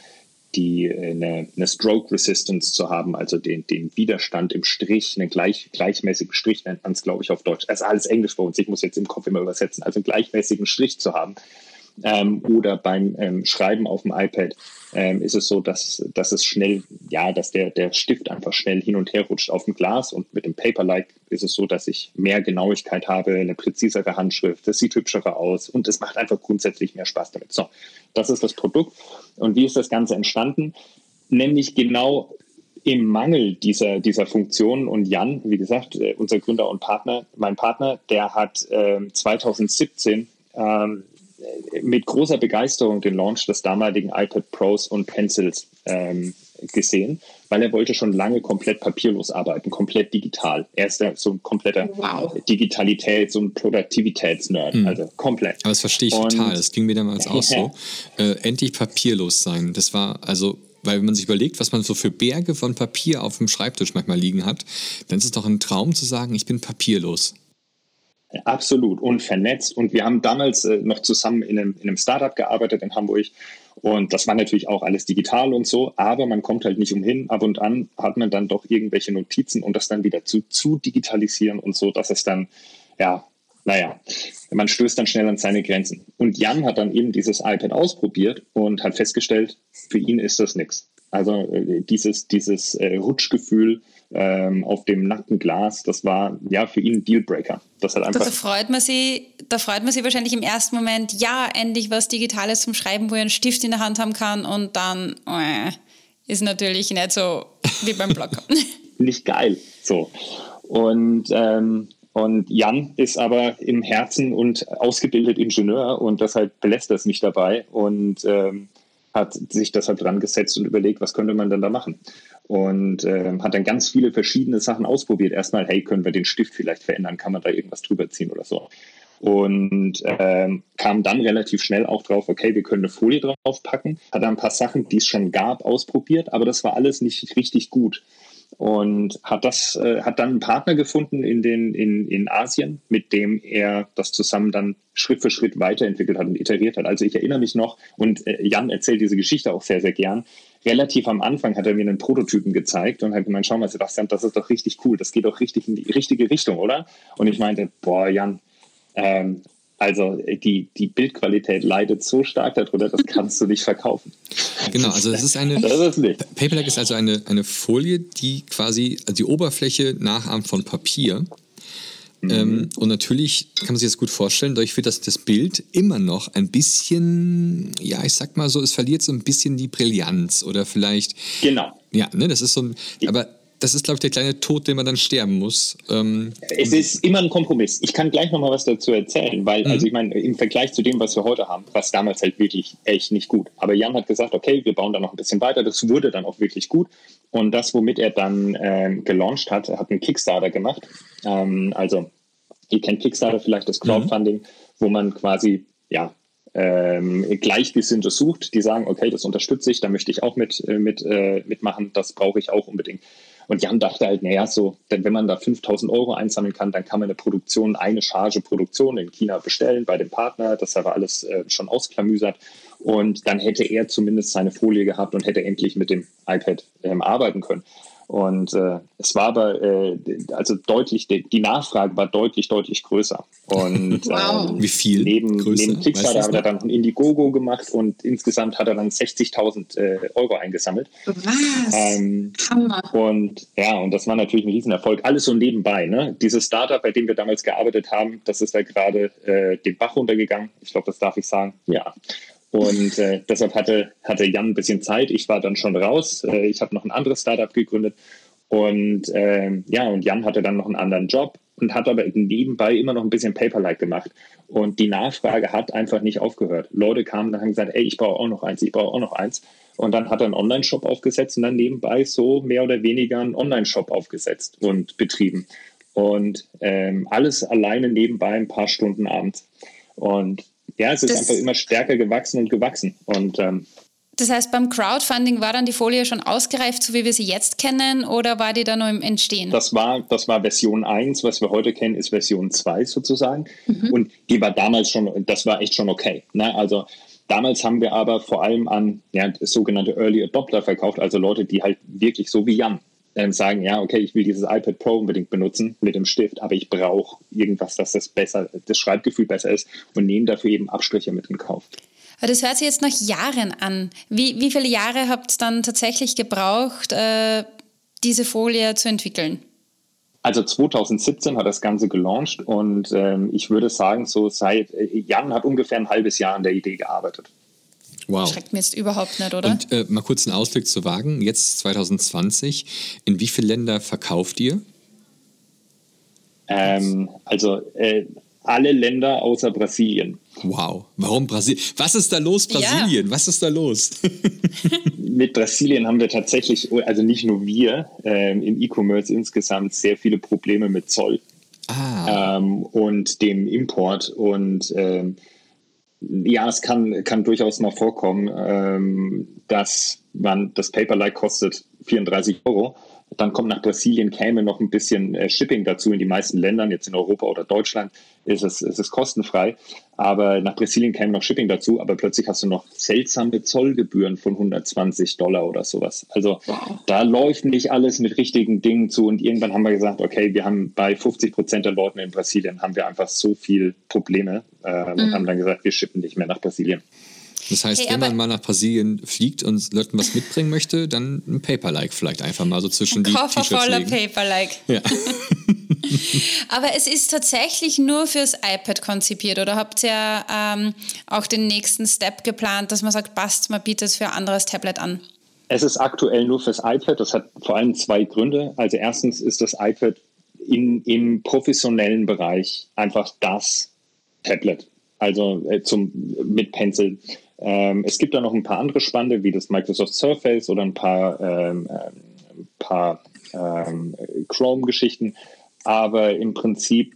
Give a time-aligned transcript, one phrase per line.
[0.56, 5.30] die äh, eine, eine Stroke Resistance zu haben, also den, den Widerstand im Strich, einen
[5.30, 7.66] gleich, gleichmäßigen Strich nennt man es, glaube ich, auf Deutsch.
[7.68, 10.04] Das ist alles Englisch bei uns, ich muss jetzt im Kopf immer übersetzen, also einen
[10.04, 11.36] gleichmäßigen Strich zu haben.
[12.04, 14.56] Ähm, oder beim ähm, Schreiben auf dem iPad
[14.94, 18.82] ähm, ist es so, dass, dass es schnell, ja, dass der, der Stift einfach schnell
[18.82, 21.88] hin und her rutscht auf dem Glas und mit dem Paperlike ist es so, dass
[21.88, 26.42] ich mehr Genauigkeit habe, eine präzisere Handschrift, das sieht hübscherer aus und es macht einfach
[26.42, 27.54] grundsätzlich mehr Spaß damit.
[27.54, 27.70] So,
[28.14, 28.98] das ist das Produkt.
[29.38, 30.74] Und wie ist das Ganze entstanden?
[31.30, 32.36] Nämlich genau
[32.84, 37.56] im Mangel dieser, dieser Funktion und Jan, wie gesagt, äh, unser Gründer und Partner, mein
[37.56, 41.04] Partner, der hat ähm, 2017 ähm,
[41.82, 46.34] mit großer Begeisterung den Launch des damaligen iPad Pros und Pencils ähm,
[46.74, 47.20] gesehen,
[47.50, 50.68] weil er wollte schon lange komplett papierlos arbeiten, komplett digital.
[50.76, 52.36] Er ist ja so ein kompletter Wow.
[52.48, 55.58] Digitalität, so ein Produktivitätsnerd, also komplett.
[55.64, 56.56] Aber das verstehe ich Und- total.
[56.56, 57.72] Das ging mir damals auch so.
[58.18, 59.74] Äh, endlich papierlos sein.
[59.74, 63.24] Das war also, weil wenn man sich überlegt, was man so für Berge von Papier
[63.24, 64.64] auf dem Schreibtisch manchmal liegen hat,
[65.08, 67.34] dann ist es doch ein Traum zu sagen, ich bin papierlos.
[68.46, 69.76] Absolut und vernetzt.
[69.76, 73.26] Und wir haben damals äh, noch zusammen in einem, in einem Startup gearbeitet in Hamburg.
[73.76, 77.30] Und das war natürlich auch alles digital und so, aber man kommt halt nicht umhin.
[77.30, 80.78] Ab und an hat man dann doch irgendwelche Notizen und das dann wieder zu, zu
[80.78, 82.48] digitalisieren und so, dass es dann
[83.00, 83.26] ja
[83.64, 84.00] naja,
[84.50, 86.06] man stößt dann schnell an seine Grenzen.
[86.18, 90.56] Und Jan hat dann eben dieses iPad ausprobiert und hat festgestellt, für ihn ist das
[90.56, 90.90] nichts.
[91.12, 93.82] Also äh, dieses, dieses äh, Rutschgefühl
[94.14, 97.62] ähm, auf dem nackten Glas, das war ja für ihn ein Dealbreaker.
[97.80, 101.14] Das hat einfach da freut man sich, da freut man sich wahrscheinlich im ersten Moment,
[101.20, 104.46] ja, endlich was Digitales zum Schreiben, wo er einen Stift in der Hand haben kann
[104.46, 105.72] und dann äh,
[106.28, 107.46] ist natürlich nicht so
[107.84, 108.32] wie beim Blog.
[108.98, 109.58] nicht geil.
[109.82, 110.12] So.
[110.64, 116.96] Und ähm, und Jan ist aber im Herzen und ausgebildet Ingenieur und deshalb belässt er
[116.96, 118.68] es nicht dabei und ähm,
[119.14, 122.00] hat sich deshalb dran gesetzt und überlegt, was könnte man denn da machen.
[122.52, 125.32] Und ähm, hat dann ganz viele verschiedene Sachen ausprobiert.
[125.32, 127.16] Erstmal, hey, können wir den Stift vielleicht verändern?
[127.16, 128.68] Kann man da irgendwas drüber ziehen oder so?
[129.22, 134.00] Und ähm, kam dann relativ schnell auch drauf, okay, wir können eine Folie draufpacken.
[134.12, 137.38] Hat dann ein paar Sachen, die es schon gab, ausprobiert, aber das war alles nicht
[137.38, 138.04] richtig gut
[138.58, 143.14] und hat das äh, hat dann einen Partner gefunden in den in, in Asien, mit
[143.14, 146.86] dem er das zusammen dann Schritt für Schritt weiterentwickelt hat und iteriert hat.
[146.86, 150.26] Also ich erinnere mich noch und äh, Jan erzählt diese Geschichte auch sehr sehr gern.
[150.66, 154.08] Relativ am Anfang hat er mir einen Prototypen gezeigt und hat gemeint, schau mal Sebastian,
[154.08, 156.86] das ist doch richtig cool, das geht doch richtig in die richtige Richtung, oder?
[157.18, 158.40] Und ich meinte, boah Jan,
[158.96, 159.42] ähm,
[159.82, 164.12] also die, die Bildqualität leidet so stark darunter, das kannst du nicht verkaufen.
[164.72, 165.60] Genau, also es ist eine.
[165.60, 171.26] Das ist also eine, eine Folie, die quasi die Oberfläche nachahmt von Papier.
[172.22, 172.32] Mhm.
[172.32, 176.00] Ähm, und natürlich kann man sich das gut vorstellen, dadurch wird das, das Bild immer
[176.00, 180.44] noch ein bisschen, ja, ich sag mal so, es verliert so ein bisschen die Brillanz
[180.44, 181.16] oder vielleicht.
[181.42, 181.72] Genau.
[181.92, 182.76] Ja, ne, das ist so ein.
[183.08, 185.78] Aber das ist, glaube ich, der kleine Tod, den man dann sterben muss.
[185.90, 187.80] Ähm, es ist immer ein Kompromiss.
[187.84, 189.72] Ich kann gleich noch mal was dazu erzählen, weil, mhm.
[189.72, 192.40] also ich meine, im Vergleich zu dem, was wir heute haben, war es damals halt
[192.40, 193.52] wirklich echt nicht gut.
[193.58, 195.64] Aber Jan hat gesagt, okay, wir bauen da noch ein bisschen weiter.
[195.64, 196.88] Das wurde dann auch wirklich gut.
[197.30, 200.88] Und das, womit er dann ähm, gelauncht hat, hat einen Kickstarter gemacht.
[201.24, 202.10] Ähm, also,
[202.70, 203.86] ihr kennt Kickstarter vielleicht, das mhm.
[203.86, 204.46] Crowdfunding, mhm.
[204.80, 206.16] wo man quasi, ja,
[206.54, 210.80] ähm, Gleichgesinnte sucht, die sagen, okay, das unterstütze ich, da möchte ich auch mit, äh,
[210.80, 213.02] mit, äh, mitmachen, das brauche ich auch unbedingt.
[213.48, 216.86] Und Jan dachte halt, naja, so, denn wenn man da 5000 Euro einsammeln kann, dann
[216.86, 220.56] kann man eine Produktion, eine Charge Produktion in China bestellen bei dem Partner.
[220.58, 222.38] Das war alles äh, schon ausklamüsert.
[222.80, 227.02] Und dann hätte er zumindest seine Folie gehabt und hätte endlich mit dem iPad ähm,
[227.02, 227.64] arbeiten können.
[228.12, 229.98] Und äh, es war aber äh,
[230.34, 233.24] also deutlich, die Nachfrage war deutlich, deutlich größer.
[233.46, 234.50] Und wow.
[234.50, 235.04] ähm, wie viel?
[235.04, 239.78] Neben, neben Kickstarter hat er dann ein Indiegogo gemacht und insgesamt hat er dann 60.000
[239.78, 240.90] äh, Euro eingesammelt.
[241.06, 241.74] Was?
[241.74, 242.84] Ähm, Hammer.
[242.94, 245.00] Und ja, und das war natürlich ein Riesenerfolg.
[245.04, 245.86] Alles so nebenbei.
[245.86, 246.14] Ne?
[246.22, 249.96] Dieses Startup, bei dem wir damals gearbeitet haben, das ist da gerade äh, den Bach
[249.96, 250.50] runtergegangen.
[250.60, 251.54] Ich glaube, das darf ich sagen.
[251.66, 251.94] Ja.
[252.52, 255.10] Und äh, deshalb hatte, hatte Jan ein bisschen Zeit.
[255.10, 256.24] Ich war dann schon raus.
[256.26, 257.96] Äh, ich habe noch ein anderes Startup gegründet.
[258.50, 262.76] Und äh, ja, und Jan hatte dann noch einen anderen Job und hat aber nebenbei
[262.76, 264.12] immer noch ein bisschen Paperlike gemacht.
[264.48, 266.68] Und die Nachfrage hat einfach nicht aufgehört.
[266.72, 269.14] Leute kamen und haben gesagt, ey, ich brauche auch noch eins, ich brauche auch noch
[269.14, 269.42] eins.
[269.78, 273.36] Und dann hat er einen Online-Shop aufgesetzt und dann nebenbei so mehr oder weniger einen
[273.36, 275.48] Online-Shop aufgesetzt und betrieben.
[275.94, 279.48] Und ähm, alles alleine nebenbei ein paar Stunden abends.
[279.96, 280.44] Und
[280.78, 282.96] ja, es ist das, einfach immer stärker gewachsen und gewachsen.
[283.06, 283.66] Und ähm,
[284.18, 287.58] das heißt, beim Crowdfunding war dann die Folie schon ausgereift, so wie wir sie jetzt
[287.58, 289.50] kennen, oder war die da nur im Entstehen?
[289.50, 293.46] Das war, das war Version 1, was wir heute kennen, ist Version 2 sozusagen.
[293.68, 293.90] Mhm.
[293.92, 296.24] Und die war damals schon, das war echt schon okay.
[296.34, 296.54] Ne?
[296.56, 296.86] Also
[297.28, 301.64] damals haben wir aber vor allem an ja, sogenannte Early Adopter verkauft, also Leute, die
[301.64, 302.80] halt wirklich so wie Jan
[303.16, 306.56] ähm, sagen, ja, okay, ich will dieses iPad Pro unbedingt benutzen mit dem Stift, aber
[306.56, 311.12] ich brauche irgendwas, dass das besser, das Schreibgefühl besser ist und nehmen dafür eben Abstriche
[311.12, 311.64] mit in Kauf.
[312.22, 313.90] Das hört sich jetzt nach Jahren an.
[314.10, 317.44] Wie, wie viele Jahre habt ihr dann tatsächlich gebraucht, äh,
[318.04, 319.40] diese Folie zu entwickeln?
[320.24, 325.34] Also 2017 hat das Ganze gelauncht und ähm, ich würde sagen, so seit äh, Jan
[325.34, 327.32] hat ungefähr ein halbes Jahr an der Idee gearbeitet.
[328.08, 328.32] Wow.
[328.32, 329.50] Schreckt mir jetzt überhaupt nicht, oder?
[329.50, 331.22] Und äh, mal kurz einen Ausblick zu wagen.
[331.22, 332.66] Jetzt 2020,
[333.06, 334.62] in wie viele Länder verkauft ihr?
[336.48, 338.06] Ähm, also äh,
[338.44, 340.18] alle Länder außer Brasilien.
[340.44, 341.64] Wow, warum Brasilien?
[341.78, 343.06] Was ist da los, Brasilien?
[343.06, 343.12] Ja.
[343.12, 343.92] Was ist da los?
[344.98, 350.18] Mit Brasilien haben wir tatsächlich, also nicht nur wir, ähm, im E-Commerce insgesamt sehr viele
[350.18, 351.20] Probleme mit Zoll
[351.68, 352.38] ah.
[352.38, 354.10] ähm, und dem Import.
[354.10, 355.18] Und ähm,
[356.02, 362.76] ja, es kann, kann durchaus mal vorkommen, ähm, dass man das Paperlike kostet 34 Euro
[363.18, 365.92] Dann kommt nach Brasilien käme noch ein bisschen äh, Shipping dazu.
[365.92, 367.92] In die meisten Ländern, jetzt in Europa oder Deutschland,
[368.24, 369.58] ist es, ist es kostenfrei.
[369.98, 371.82] Aber nach Brasilien käme noch Shipping dazu.
[371.82, 376.06] Aber plötzlich hast du noch seltsame Zollgebühren von 120 Dollar oder sowas.
[376.10, 376.80] Also wow.
[376.86, 379.08] da läuft nicht alles mit richtigen Dingen zu.
[379.08, 382.62] Und irgendwann haben wir gesagt, okay, wir haben bei 50 Prozent der Leuten in Brasilien
[382.62, 384.92] haben wir einfach so viel Probleme äh, mhm.
[384.92, 386.82] und haben dann gesagt, wir shippen nicht mehr nach Brasilien.
[387.52, 391.22] Das heißt, hey, wenn man mal nach Brasilien fliegt und Leuten was mitbringen möchte, dann
[391.28, 394.58] ein Paper-like vielleicht einfach mal so zwischen ein die Koffer voller Paper-like.
[394.68, 394.82] Ja.
[396.50, 400.74] Aber es ist tatsächlich nur fürs iPad konzipiert oder habt ihr ähm,
[401.08, 404.46] auch den nächsten Step geplant, dass man sagt, passt, man bietet es für ein anderes
[404.46, 405.02] Tablet an?
[405.50, 407.00] Es ist aktuell nur fürs iPad.
[407.00, 408.54] Das hat vor allem zwei Gründe.
[408.56, 409.96] Also erstens ist das iPad
[410.48, 413.72] in, im professionellen Bereich einfach das
[414.24, 414.68] Tablet.
[415.00, 415.92] Also äh, zum,
[416.24, 417.00] mit Pencil.
[417.42, 420.74] Ähm, es gibt da noch ein paar andere Spannende, wie das Microsoft Surface oder ein
[420.74, 423.96] paar, ähm, ein paar ähm,
[424.28, 425.16] Chrome-Geschichten.
[425.64, 426.96] Aber im Prinzip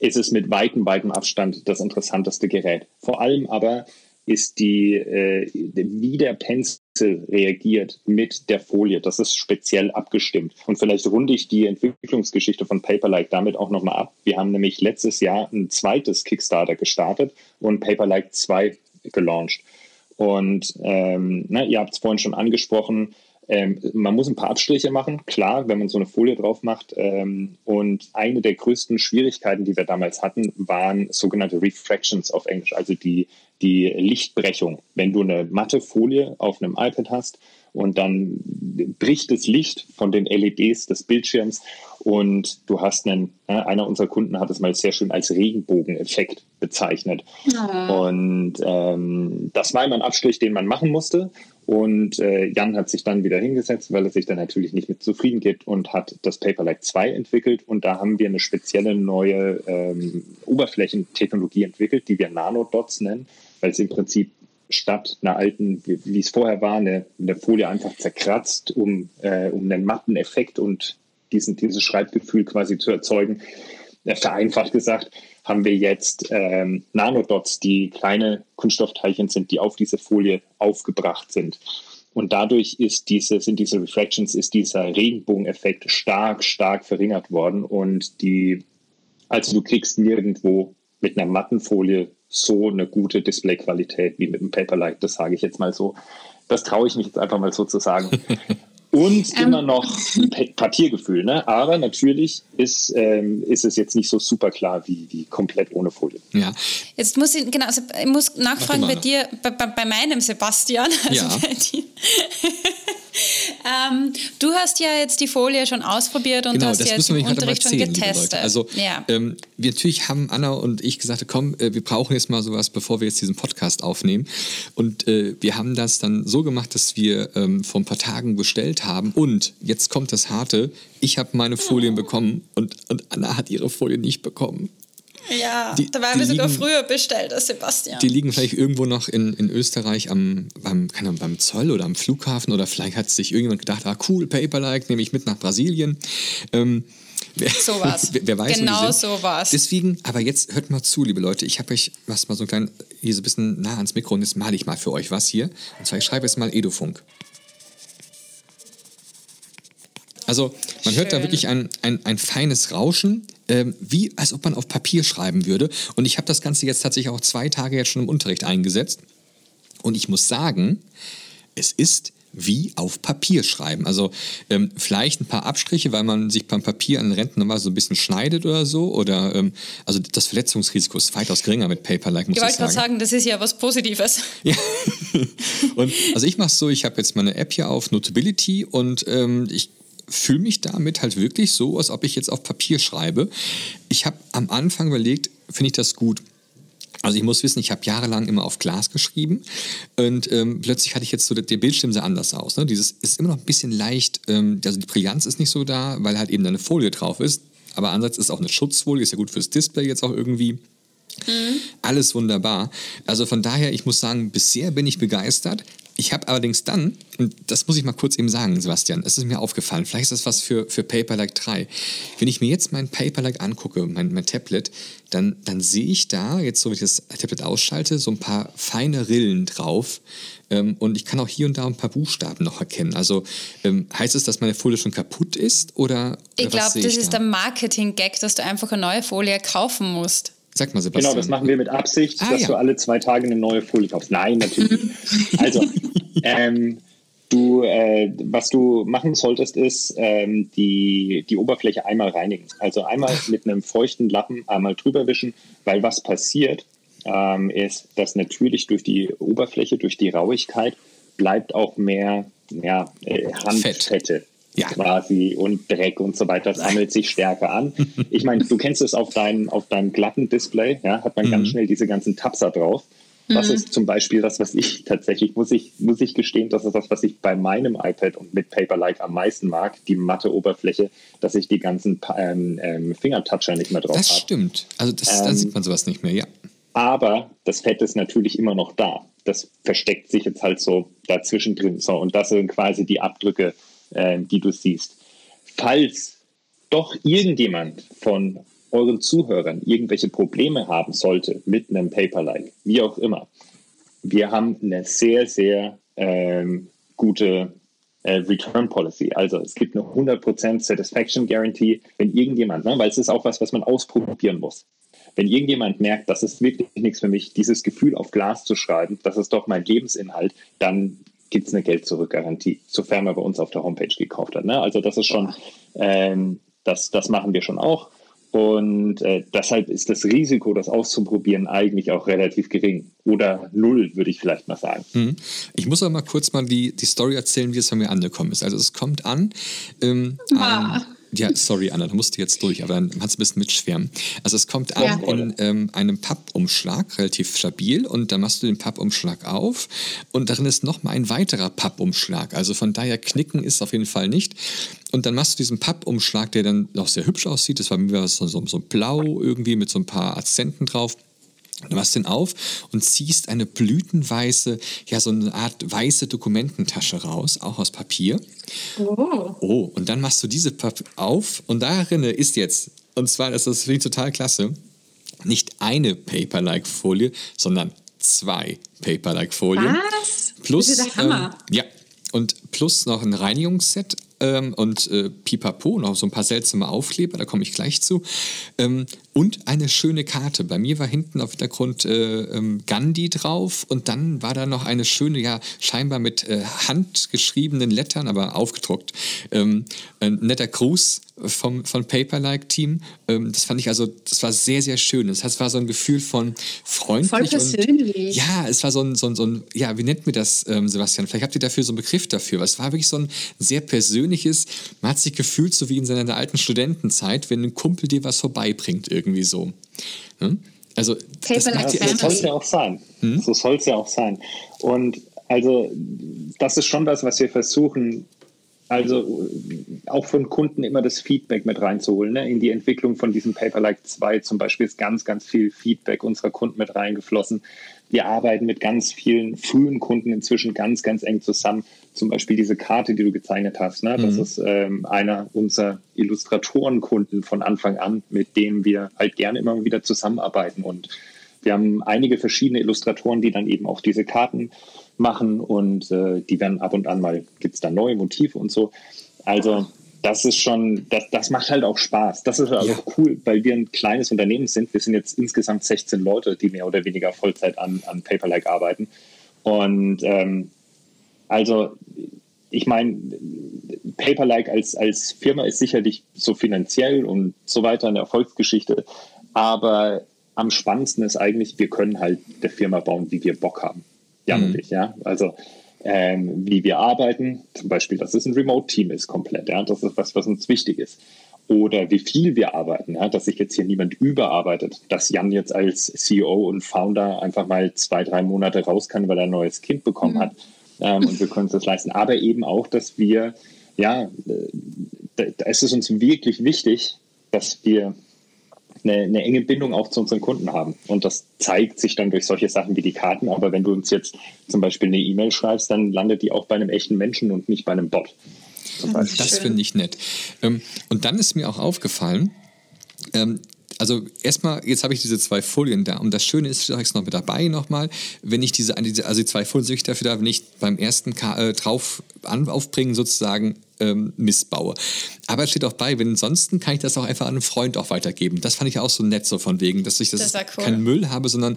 [0.00, 2.86] ist es mit weitem, weitem Abstand das interessanteste Gerät.
[2.98, 3.86] Vor allem aber
[4.26, 9.00] ist die, äh, wie der Pencil reagiert mit der Folie.
[9.00, 10.54] Das ist speziell abgestimmt.
[10.66, 14.14] Und vielleicht runde ich die Entwicklungsgeschichte von Paperlike damit auch nochmal ab.
[14.24, 18.78] Wir haben nämlich letztes Jahr ein zweites Kickstarter gestartet und Paperlike 2
[19.12, 19.60] gelauncht.
[20.16, 23.14] Und ähm, na, ihr habt es vorhin schon angesprochen,
[23.46, 26.94] ähm, man muss ein paar Abstriche machen, klar, wenn man so eine Folie drauf macht.
[26.96, 32.72] Ähm, und eine der größten Schwierigkeiten, die wir damals hatten, waren sogenannte Refractions auf Englisch,
[32.74, 33.28] also die,
[33.60, 34.80] die Lichtbrechung.
[34.94, 37.38] Wenn du eine matte Folie auf einem iPad hast
[37.72, 38.40] und dann
[38.98, 41.60] bricht das Licht von den LEDs des Bildschirms
[42.04, 47.24] und du hast einen, einer unserer Kunden hat es mal sehr schön als Regenbogeneffekt bezeichnet.
[47.46, 47.88] Ja.
[47.88, 51.30] Und ähm, das war immer ein Abstrich, den man machen musste.
[51.64, 55.02] Und äh, Jan hat sich dann wieder hingesetzt, weil er sich dann natürlich nicht mit
[55.02, 57.62] zufrieden gibt und hat das Paperlike 2 entwickelt.
[57.66, 63.26] Und da haben wir eine spezielle neue ähm, Oberflächentechnologie entwickelt, die wir Nanodots nennen,
[63.62, 64.30] weil es im Prinzip
[64.68, 69.48] statt einer alten, wie, wie es vorher war, eine, eine Folie einfach zerkratzt, um, äh,
[69.48, 70.98] um einen matten Effekt und
[71.32, 73.40] diesen, dieses Schreibgefühl quasi zu erzeugen.
[74.04, 75.10] Äh, vereinfacht gesagt,
[75.44, 81.58] haben wir jetzt ähm, Nanodots, die kleine Kunststoffteilchen sind, die auf diese Folie aufgebracht sind.
[82.14, 87.64] Und dadurch ist diese, sind diese Refractions, ist dieser Regenbogeneffekt stark, stark verringert worden.
[87.64, 88.64] Und die,
[89.28, 94.50] also du kriegst nirgendwo mit einer matten Folie so eine gute Displayqualität wie mit einem
[94.50, 95.94] Paperlight, das sage ich jetzt mal so.
[96.48, 98.10] Das traue ich mich jetzt einfach mal so zu sagen.
[98.94, 99.84] Und ähm, immer noch
[100.54, 101.24] Papiergefühl.
[101.24, 101.46] Ne?
[101.48, 105.90] Aber natürlich ist, ähm, ist es jetzt nicht so super klar wie, wie komplett ohne
[105.90, 106.20] Folie.
[106.32, 106.52] Ja.
[106.96, 110.88] Jetzt muss ich, genau, also ich muss nachfragen bei dir, bei, bei, meinem Sebastian.
[111.08, 111.38] Also ja.
[111.42, 111.82] bei dir.
[113.64, 117.62] Ähm, du hast ja jetzt die Folie schon ausprobiert und genau, hast jetzt im Unterricht
[117.62, 118.34] schon getestet.
[118.34, 119.04] Also ja.
[119.08, 122.70] ähm, wir natürlich haben Anna und ich gesagt, komm, äh, wir brauchen jetzt mal sowas,
[122.70, 124.26] bevor wir jetzt diesen Podcast aufnehmen.
[124.74, 128.36] Und äh, wir haben das dann so gemacht, dass wir ähm, vor ein paar Tagen
[128.36, 129.12] bestellt haben.
[129.12, 131.96] Und jetzt kommt das Harte, ich habe meine Folien oh.
[131.96, 134.70] bekommen und, und Anna hat ihre Folien nicht bekommen.
[135.30, 137.98] Ja, die, da waren wir sogar liegen, früher bestellt als Sebastian.
[138.00, 141.84] Die liegen vielleicht irgendwo noch in, in Österreich am, beim, keine Ahnung, beim Zoll oder
[141.84, 145.38] am Flughafen oder vielleicht hat sich irgendjemand gedacht, ah cool, Paperlike, nehme ich mit nach
[145.38, 145.98] Brasilien.
[146.52, 146.84] Ähm,
[147.36, 148.10] Wer, so was.
[148.22, 149.50] Wer, weiß, genau so was.
[149.50, 151.46] Deswegen, aber jetzt hört mal zu, liebe Leute.
[151.46, 154.14] Ich habe euch was mal so ein klein, hier so ein bisschen nah ans Mikro
[154.14, 155.50] und jetzt male ich mal für euch was hier.
[155.78, 157.02] Und zwar, ich schreibe jetzt mal Edofunk.
[160.26, 161.02] Also man Schön.
[161.02, 165.04] hört da wirklich ein, ein, ein feines Rauschen, ähm, wie als ob man auf Papier
[165.04, 165.68] schreiben würde.
[165.96, 169.00] Und ich habe das Ganze jetzt tatsächlich auch zwei Tage jetzt schon im Unterricht eingesetzt.
[169.82, 170.80] Und ich muss sagen,
[171.54, 173.86] es ist wie auf Papier schreiben.
[173.86, 174.10] Also
[174.50, 177.70] ähm, vielleicht ein paar Abstriche, weil man sich beim Papier an den Rändern mal so
[177.70, 178.92] ein bisschen schneidet oder so.
[178.92, 179.52] Oder ähm,
[179.86, 183.12] also das Verletzungsrisiko ist weitaus geringer mit Paper-like, muss ich, ich wollte gerade sagen, das
[183.12, 184.20] ist ja was Positives.
[184.42, 184.54] Ja.
[185.76, 189.04] und also ich mache es so, ich habe jetzt meine App hier auf Notability und
[189.08, 189.70] ähm, ich
[190.08, 193.28] fühle mich damit halt wirklich so, als ob ich jetzt auf Papier schreibe.
[193.88, 196.22] Ich habe am Anfang überlegt, finde ich das gut?
[197.02, 199.42] Also ich muss wissen, ich habe jahrelang immer auf Glas geschrieben
[199.96, 202.56] und ähm, plötzlich hatte ich jetzt so, der Bildschirm sah anders aus.
[202.56, 202.64] Ne?
[202.64, 205.98] Dieses ist immer noch ein bisschen leicht, ähm, also die Brillanz ist nicht so da,
[206.00, 207.42] weil halt eben eine Folie drauf ist.
[207.74, 210.52] Aber andererseits ist auch eine Schutzfolie, ist ja gut fürs Display jetzt auch irgendwie.
[211.26, 211.60] Mhm.
[211.82, 212.70] Alles wunderbar.
[213.04, 215.62] Also von daher, ich muss sagen, bisher bin ich begeistert.
[215.96, 219.24] Ich habe allerdings dann, und das muss ich mal kurz eben sagen, Sebastian, es ist
[219.24, 221.68] mir aufgefallen, vielleicht ist das was für, für Paperlike 3.
[222.18, 224.72] Wenn ich mir jetzt mein Paperlike angucke, mein, mein Tablet,
[225.10, 228.52] dann, dann sehe ich da, jetzt so wie ich das Tablet ausschalte, so ein paar
[228.56, 230.00] feine Rillen drauf.
[230.50, 232.94] Ähm, und ich kann auch hier und da ein paar Buchstaben noch erkennen.
[232.94, 233.22] Also
[233.62, 235.76] ähm, heißt es, dass meine Folie schon kaputt ist?
[235.76, 237.18] Oder, ich glaube, das ist da?
[237.18, 240.32] der Marketing-Gag, dass du einfach eine neue Folie kaufen musst.
[240.56, 241.10] Sag mal, Sebastian.
[241.10, 242.46] Genau, das machen wir mit Absicht, ah, dass ja.
[242.48, 244.12] du alle zwei Tage eine neue Folie kaufst.
[244.12, 244.80] Nein, natürlich.
[245.38, 245.64] also,
[246.22, 246.78] ähm,
[247.28, 252.46] du, äh, was du machen solltest, ist ähm, die, die Oberfläche einmal reinigen.
[252.60, 256.64] Also einmal mit einem feuchten Lappen einmal drüber wischen, weil was passiert,
[257.04, 260.76] ähm, ist, dass natürlich durch die Oberfläche, durch die Rauigkeit,
[261.16, 264.68] bleibt auch mehr ja, äh, Handfette ja.
[264.68, 266.52] quasi und Dreck und so weiter.
[266.52, 267.72] Das sammelt sich stärker an.
[268.10, 271.30] Ich meine, du kennst es auf, dein, auf deinem glatten Display, ja, hat man mhm.
[271.30, 272.84] ganz schnell diese ganzen Tapser drauf.
[273.28, 273.54] Das mhm.
[273.54, 276.90] ist zum Beispiel das, was ich tatsächlich, muss ich, muss ich gestehen, das ist das,
[276.90, 280.90] was ich bei meinem iPad und mit Paperlike am meisten mag, die matte Oberfläche,
[281.20, 284.00] dass ich die ganzen ähm, ähm, Fingertoucher nicht mehr drauf habe.
[284.00, 284.18] Das hab.
[284.18, 284.66] stimmt.
[284.76, 286.24] Also das, ähm, da sieht man sowas nicht mehr, ja.
[286.74, 289.06] Aber das Fett ist natürlich immer noch da.
[289.24, 291.80] Das versteckt sich jetzt halt so dazwischen drin.
[291.80, 293.54] So, und das sind quasi die Abdrücke
[293.94, 294.96] äh, die du siehst.
[295.56, 296.18] Falls
[296.70, 303.28] doch irgendjemand von euren Zuhörern irgendwelche Probleme haben sollte mit einem Paper-like, wie auch immer,
[304.02, 307.52] wir haben eine sehr, sehr ähm, gute
[308.02, 309.12] äh, Return Policy.
[309.14, 313.40] Also es gibt eine 100% Satisfaction Guarantee, wenn irgendjemand, ne, weil es ist auch was,
[313.40, 314.66] was man ausprobieren muss.
[315.16, 318.98] Wenn irgendjemand merkt, das ist wirklich nichts für mich, dieses Gefühl auf Glas zu schreiben,
[319.02, 320.98] das ist doch mein Lebensinhalt, dann
[321.34, 324.44] gibt es eine Geld-Zurück-Garantie, sofern man bei uns auf der Homepage gekauft hat.
[324.44, 324.60] Ne?
[324.60, 325.34] Also das ist schon,
[325.74, 327.90] ähm, das, das machen wir schon auch.
[328.30, 332.92] Und äh, deshalb ist das Risiko, das auszuprobieren, eigentlich auch relativ gering.
[333.04, 334.84] Oder null, würde ich vielleicht mal sagen.
[334.92, 335.16] Mhm.
[335.56, 338.30] Ich muss aber mal kurz mal die, die Story erzählen, wie es bei mir angekommen
[338.30, 338.44] ist.
[338.44, 339.30] Also es kommt an,
[339.82, 340.74] ähm, ah.
[340.76, 340.82] ein,
[341.18, 343.90] ja, sorry, Anna, da musst du jetzt durch, aber dann kannst du ein bisschen mitschwärmen.
[344.22, 344.76] Also es kommt ja.
[344.76, 349.68] an in ähm, einem Pappumschlag, relativ stabil, und dann machst du den Pappumschlag auf
[350.12, 352.34] und darin ist nochmal ein weiterer Pappumschlag.
[352.34, 354.34] Also von daher knicken ist auf jeden Fall nicht.
[354.92, 357.58] Und dann machst du diesen Pappumschlag, der dann noch sehr hübsch aussieht.
[357.58, 360.96] Das war mir so, so, so blau irgendwie mit so ein paar Akzenten drauf.
[361.68, 362.34] Du machst den auf
[362.72, 368.20] und ziehst eine blütenweiße, ja, so eine Art weiße Dokumententasche raus, auch aus Papier.
[368.78, 369.36] Oh.
[369.40, 373.46] Oh, und dann machst du diese Papier auf und darin ist jetzt, und zwar, das
[373.46, 374.52] ist ich total klasse,
[375.22, 379.76] nicht eine Paper-like-Folie, sondern zwei Paper-like-Folien.
[380.00, 380.34] Was?
[380.42, 381.38] Plus, das ist der Hammer.
[381.48, 381.64] Ähm, ja,
[382.12, 387.18] und plus noch ein Reinigungsset ähm, und äh, Pipapo, noch so ein paar seltsame Aufkleber,
[387.18, 388.02] da komme ich gleich zu.
[388.58, 390.44] Ähm, und eine schöne Karte.
[390.44, 394.64] Bei mir war hinten auf Hintergrund äh, ähm, Gandhi drauf und dann war da noch
[394.64, 398.92] eine schöne, ja, scheinbar mit äh, handgeschriebenen Lettern, aber aufgedruckt.
[399.30, 399.64] Ähm,
[400.00, 402.80] ein netter Gruß vom, von Paperlike-Team.
[403.06, 405.06] Ähm, das fand ich also, das war sehr, sehr schön.
[405.06, 407.10] Das war so ein Gefühl von freundlich.
[407.10, 408.16] Voll persönlich.
[408.16, 410.68] Ja, es war so ein, so ein, so ein, ja, wie nennt mir das, ähm,
[410.68, 411.06] Sebastian?
[411.06, 412.42] Vielleicht habt ihr dafür so einen Begriff dafür.
[412.42, 414.03] Es war wirklich so ein sehr persönliches,
[414.80, 418.20] man hat sich gefühlt so wie in seiner alten Studentenzeit, wenn ein Kumpel dir was
[418.20, 419.52] vorbeibringt irgendwie so.
[420.18, 420.40] Hm?
[420.76, 420.96] Also,
[421.28, 422.80] das, ja, so soll es ja auch sein.
[423.00, 423.20] Hm?
[423.20, 424.18] So soll es ja auch sein.
[424.60, 425.70] Und also,
[426.38, 428.06] das ist schon das, was wir versuchen,
[428.74, 429.28] also
[429.86, 432.12] auch von Kunden immer das Feedback mit reinzuholen.
[432.12, 432.28] Ne?
[432.28, 436.30] In die Entwicklung von diesem Paperlike 2 zum Beispiel ist ganz, ganz viel Feedback unserer
[436.30, 437.42] Kunden mit reingeflossen.
[437.90, 441.64] Wir arbeiten mit ganz vielen frühen Kunden inzwischen ganz, ganz eng zusammen.
[441.92, 443.84] Zum Beispiel diese Karte, die du gezeichnet hast.
[443.84, 443.96] Ne?
[443.96, 444.22] Das mhm.
[444.22, 449.82] ist ähm, einer unserer Illustratorenkunden von Anfang an, mit denen wir halt gerne immer wieder
[449.82, 450.62] zusammenarbeiten.
[450.62, 450.88] Und
[451.44, 454.50] wir haben einige verschiedene Illustratoren, die dann eben auch diese Karten
[454.96, 458.50] machen und äh, die werden ab und an mal, gibt es da neue Motive und
[458.50, 458.70] so.
[459.24, 459.66] Also
[460.02, 462.24] das ist schon, das, das macht halt auch Spaß.
[462.24, 462.78] Das ist also ja.
[462.98, 464.72] cool, weil wir ein kleines Unternehmen sind.
[464.72, 468.88] Wir sind jetzt insgesamt 16 Leute, die mehr oder weniger Vollzeit an, an Paperlike arbeiten.
[469.42, 470.50] Und ähm,
[471.28, 471.76] also
[472.50, 472.96] ich meine,
[473.96, 478.84] Paperlike als, als Firma ist sicherlich so finanziell und so weiter eine Erfolgsgeschichte.
[479.32, 480.02] Aber
[480.34, 483.84] am spannendsten ist eigentlich, wir können halt der Firma bauen, wie wir Bock haben.
[484.26, 484.46] Jan mhm.
[484.46, 484.94] und ich, ja.
[485.04, 485.34] Also
[485.84, 489.62] ähm, wie wir arbeiten, zum Beispiel, dass es ein Remote-Team ist komplett, ja.
[489.62, 491.00] Das ist was, was uns wichtig ist.
[491.46, 495.54] Oder wie viel wir arbeiten, ja, dass sich jetzt hier niemand überarbeitet, dass Jan jetzt
[495.54, 499.60] als CEO und Founder einfach mal zwei, drei Monate raus kann, weil er ein neues
[499.60, 500.20] Kind bekommen mhm.
[500.20, 500.32] hat.
[500.80, 501.92] Ähm, und wir können uns das leisten.
[501.92, 503.34] Aber eben auch, dass wir,
[503.76, 504.08] ja,
[505.16, 506.96] äh, es ist uns wirklich wichtig,
[507.30, 507.94] dass wir
[508.84, 510.74] eine, eine, enge Bindung auch zu unseren Kunden haben.
[510.86, 513.28] Und das zeigt sich dann durch solche Sachen wie die Karten.
[513.28, 514.16] Aber wenn du uns jetzt
[514.48, 517.64] zum Beispiel eine E-Mail schreibst, dann landet die auch bei einem echten Menschen und nicht
[517.64, 518.14] bei einem Bot.
[519.16, 519.98] Das finde ich nett.
[520.42, 522.30] Ähm, und dann ist mir auch aufgefallen,
[523.12, 523.40] ähm,
[523.78, 526.94] also erstmal, jetzt habe ich diese zwei Folien da und das Schöne ist, ich es
[526.94, 527.90] noch mit dabei nochmal,
[528.22, 532.48] wenn ich diese, also die zwei Folien dafür darf, nicht beim ersten äh, drauf an,
[532.48, 534.74] aufbringen sozusagen ähm, missbaue.
[535.26, 537.76] Aber es steht auch bei, wenn ansonsten kann ich das auch einfach an einen Freund
[537.76, 538.40] auch weitergeben.
[538.40, 540.64] Das fand ich auch so nett so von wegen, dass ich das, das cool.
[540.64, 541.56] keinen Müll habe, sondern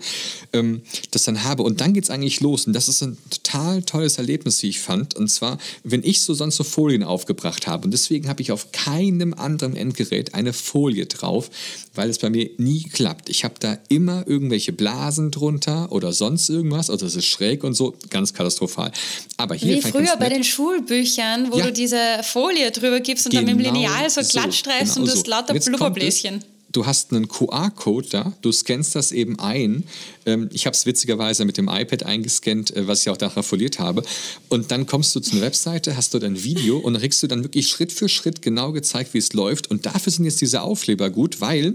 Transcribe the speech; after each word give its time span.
ähm, 0.53 0.81
das 1.11 1.23
dann 1.23 1.43
habe. 1.43 1.63
Und 1.63 1.81
dann 1.81 1.93
geht 1.93 2.05
es 2.05 2.09
eigentlich 2.09 2.39
los. 2.39 2.65
Und 2.65 2.73
das 2.73 2.87
ist 2.87 3.01
ein 3.01 3.17
total 3.29 3.83
tolles 3.83 4.17
Erlebnis, 4.17 4.61
wie 4.63 4.69
ich 4.69 4.79
fand. 4.79 5.15
Und 5.15 5.29
zwar, 5.29 5.57
wenn 5.83 6.03
ich 6.03 6.21
so 6.21 6.33
sonst 6.33 6.55
so 6.55 6.63
Folien 6.63 7.03
aufgebracht 7.03 7.67
habe. 7.67 7.85
Und 7.85 7.91
deswegen 7.91 8.29
habe 8.29 8.41
ich 8.41 8.51
auf 8.51 8.71
keinem 8.71 9.33
anderen 9.33 9.75
Endgerät 9.75 10.33
eine 10.33 10.53
Folie 10.53 11.05
drauf, 11.05 11.49
weil 11.97 12.09
es 12.09 12.19
bei 12.19 12.29
mir 12.29 12.49
nie 12.57 12.83
klappt. 12.83 13.29
Ich 13.29 13.43
habe 13.43 13.55
da 13.59 13.77
immer 13.89 14.23
irgendwelche 14.27 14.71
Blasen 14.71 15.31
drunter 15.31 15.91
oder 15.91 16.13
sonst 16.13 16.49
irgendwas. 16.49 16.89
Also 16.89 17.05
es 17.05 17.15
ist 17.15 17.25
schräg 17.25 17.63
und 17.63 17.73
so, 17.73 17.95
ganz 18.09 18.33
katastrophal. 18.33 18.91
Aber 19.37 19.55
hier 19.55 19.77
wie 19.77 19.81
früher 19.81 20.15
bei 20.17 20.29
den 20.29 20.43
Schulbüchern, 20.43 21.51
wo 21.51 21.57
ja. 21.57 21.65
du 21.65 21.73
diese 21.73 22.21
Folie 22.23 22.71
drüber 22.71 22.99
gibst 22.99 23.25
und 23.25 23.31
genau 23.31 23.45
dann 23.45 23.57
mit 23.57 23.65
dem 23.65 23.73
genau 23.73 23.87
Lineal 23.87 24.09
so, 24.09 24.21
so 24.21 24.29
glatt 24.29 24.53
streifst 24.53 24.95
genau 24.95 25.05
und 25.05 25.11
du 25.11 25.17
hast 25.17 25.27
lauter 25.27 25.53
Blubberbläschen 25.53 26.43
du 26.71 26.85
hast 26.85 27.11
einen 27.11 27.27
QR-Code 27.27 28.07
da, 28.09 28.33
du 28.41 28.51
scannst 28.51 28.95
das 28.95 29.11
eben 29.11 29.39
ein. 29.39 29.83
Ähm, 30.25 30.49
ich 30.53 30.65
habe 30.65 30.75
es 30.75 30.85
witzigerweise 30.85 31.45
mit 31.45 31.57
dem 31.57 31.69
iPad 31.69 32.03
eingescannt, 32.03 32.75
äh, 32.75 32.87
was 32.87 33.01
ich 33.01 33.09
auch 33.09 33.19
nachher 33.19 33.43
foliert 33.43 33.79
habe. 33.79 34.03
Und 34.49 34.71
dann 34.71 34.85
kommst 34.85 35.15
du 35.15 35.19
zu 35.19 35.31
einer 35.31 35.41
Webseite, 35.41 35.97
hast 35.97 36.13
dort 36.13 36.23
ein 36.23 36.43
Video 36.43 36.77
und 36.77 36.97
kriegst 36.97 37.23
du 37.23 37.27
dann 37.27 37.43
wirklich 37.43 37.67
Schritt 37.67 37.91
für 37.91 38.09
Schritt 38.09 38.41
genau 38.41 38.71
gezeigt, 38.71 39.13
wie 39.13 39.17
es 39.17 39.33
läuft. 39.33 39.71
Und 39.71 39.85
dafür 39.85 40.11
sind 40.11 40.25
jetzt 40.25 40.41
diese 40.41 40.61
Aufkleber 40.61 41.09
gut, 41.09 41.41
weil 41.41 41.73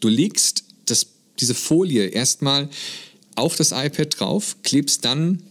du 0.00 0.08
legst 0.08 0.64
das, 0.86 1.06
diese 1.38 1.54
Folie 1.54 2.06
erstmal 2.06 2.68
auf 3.34 3.56
das 3.56 3.72
iPad 3.72 4.18
drauf, 4.18 4.56
klebst 4.62 5.04
dann 5.04 5.42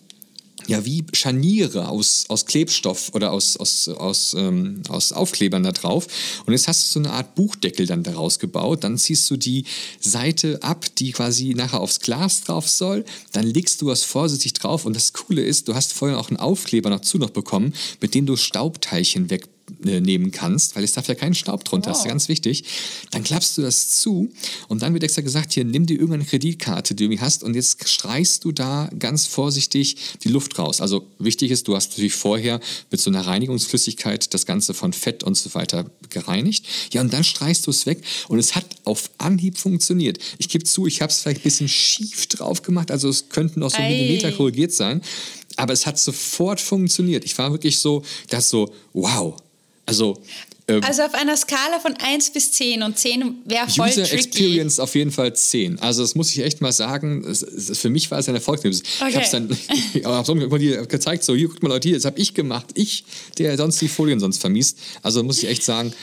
ja, 0.67 0.83
wie 0.83 1.05
Scharniere 1.13 1.87
aus, 1.87 2.25
aus 2.27 2.45
Klebstoff 2.45 3.11
oder 3.13 3.31
aus, 3.31 3.55
aus, 3.57 3.87
aus, 3.87 4.35
ähm, 4.37 4.81
aus 4.89 5.13
Aufklebern 5.13 5.63
da 5.63 5.71
drauf. 5.71 6.07
Und 6.45 6.53
jetzt 6.53 6.67
hast 6.67 6.83
du 6.83 6.99
so 6.99 6.99
eine 6.99 7.15
Art 7.15 7.35
Buchdeckel 7.35 7.85
dann 7.85 8.03
daraus 8.03 8.37
gebaut. 8.37 8.83
Dann 8.83 8.97
ziehst 8.97 9.29
du 9.29 9.37
die 9.37 9.63
Seite 9.99 10.61
ab, 10.63 10.85
die 10.97 11.13
quasi 11.13 11.53
nachher 11.53 11.79
aufs 11.79 12.01
Glas 12.01 12.41
drauf 12.41 12.67
soll. 12.67 13.05
Dann 13.31 13.45
legst 13.45 13.81
du 13.81 13.87
was 13.87 14.03
vorsichtig 14.03 14.53
drauf. 14.53 14.85
Und 14.85 14.95
das 14.95 15.13
Coole 15.13 15.41
ist, 15.41 15.69
du 15.69 15.75
hast 15.75 15.93
vorhin 15.93 16.17
auch 16.17 16.29
einen 16.29 16.37
Aufkleber 16.37 16.89
dazu 16.89 17.17
noch 17.17 17.29
bekommen, 17.29 17.73
mit 18.01 18.13
dem 18.13 18.25
du 18.25 18.35
Staubteilchen 18.35 19.29
weg 19.29 19.47
nehmen 19.79 20.31
kannst, 20.31 20.75
weil 20.75 20.83
es 20.83 20.93
darf 20.93 21.07
ja 21.07 21.15
keinen 21.15 21.33
Staub 21.33 21.63
drunter, 21.63 21.89
wow. 21.89 21.97
das 21.97 22.05
ist 22.05 22.09
ganz 22.09 22.29
wichtig. 22.29 22.63
Dann 23.11 23.23
klappst 23.23 23.57
du 23.57 23.61
das 23.61 23.99
zu 23.99 24.31
und 24.67 24.81
dann 24.81 24.93
wird 24.93 25.03
extra 25.03 25.21
gesagt, 25.21 25.53
hier 25.53 25.65
nimm 25.65 25.85
dir 25.85 25.95
irgendeine 25.95 26.25
Kreditkarte, 26.25 26.95
die 26.95 27.07
du 27.07 27.21
hast 27.21 27.43
und 27.43 27.55
jetzt 27.55 27.87
streichst 27.87 28.45
du 28.45 28.51
da 28.51 28.89
ganz 28.97 29.25
vorsichtig 29.25 29.97
die 30.23 30.29
Luft 30.29 30.57
raus. 30.57 30.81
Also 30.81 31.07
wichtig 31.19 31.51
ist, 31.51 31.67
du 31.67 31.75
hast 31.75 31.91
natürlich 31.91 32.15
vorher 32.15 32.59
mit 32.91 33.01
so 33.01 33.09
einer 33.09 33.25
Reinigungsflüssigkeit 33.25 34.33
das 34.33 34.45
Ganze 34.45 34.73
von 34.73 34.93
Fett 34.93 35.23
und 35.23 35.35
so 35.35 35.53
weiter 35.53 35.89
gereinigt. 36.09 36.65
Ja, 36.93 37.01
und 37.01 37.11
dann 37.11 37.23
streichst 37.23 37.67
du 37.67 37.71
es 37.71 37.85
weg 37.85 38.03
und 38.29 38.39
es 38.39 38.55
hat 38.55 38.65
auf 38.85 39.09
Anhieb 39.17 39.57
funktioniert. 39.57 40.19
Ich 40.37 40.49
gebe 40.49 40.63
zu, 40.63 40.87
ich 40.87 41.01
habe 41.01 41.11
es 41.11 41.21
vielleicht 41.21 41.41
ein 41.41 41.43
bisschen 41.43 41.69
schief 41.69 42.27
drauf 42.27 42.61
gemacht, 42.61 42.91
also 42.91 43.09
es 43.09 43.29
könnten 43.29 43.63
auch 43.63 43.71
so 43.71 43.77
Ei. 43.77 43.89
Millimeter 43.89 44.31
korrigiert 44.31 44.71
sein, 44.71 45.01
aber 45.57 45.73
es 45.73 45.85
hat 45.85 45.99
sofort 45.99 46.61
funktioniert. 46.61 47.25
Ich 47.25 47.37
war 47.37 47.51
wirklich 47.51 47.79
so, 47.79 48.03
das 48.29 48.49
so, 48.49 48.73
wow, 48.93 49.35
also, 49.87 50.21
ähm, 50.67 50.83
also 50.83 51.03
auf 51.03 51.13
einer 51.13 51.37
Skala 51.37 51.79
von 51.79 51.95
1 51.95 52.31
bis 52.31 52.51
10 52.51 52.83
und 52.83 52.97
10 52.97 53.43
wäre 53.45 53.69
voll 53.69 53.87
User 53.87 54.03
tricky. 54.03 54.15
Experience 54.15 54.79
auf 54.79 54.93
jeden 54.95 55.11
Fall 55.11 55.33
10. 55.33 55.79
Also 55.79 56.01
das 56.01 56.13
muss 56.13 56.29
ich 56.31 56.39
echt 56.43 56.59
mal 56.59 56.73
sagen, 56.73 57.23
es, 57.25 57.41
es, 57.41 57.79
für 57.79 57.89
mich 57.89 58.11
war 58.11 58.19
es 58.19 58.27
ein 58.27 58.35
Erfolg. 58.35 58.59
Okay. 58.59 58.69
Ich 58.69 59.01
habe 59.01 59.21
es 59.21 59.31
dann 59.31 59.49
ich 59.93 60.03
hab 60.03 60.59
dir 60.59 60.85
gezeigt, 60.85 61.23
so 61.23 61.33
hier, 61.35 61.47
guckt 61.47 61.63
mal 61.63 61.69
Leute, 61.69 61.87
hier, 61.87 61.97
das 61.97 62.05
habe 62.05 62.19
ich 62.19 62.33
gemacht. 62.33 62.65
Ich, 62.73 63.05
der 63.37 63.55
sonst 63.57 63.79
die 63.79 63.87
Folien 63.87 64.19
sonst 64.19 64.39
vermisst. 64.39 64.77
Also 65.01 65.23
muss 65.23 65.41
ich 65.41 65.47
echt 65.47 65.63
sagen, 65.63 65.93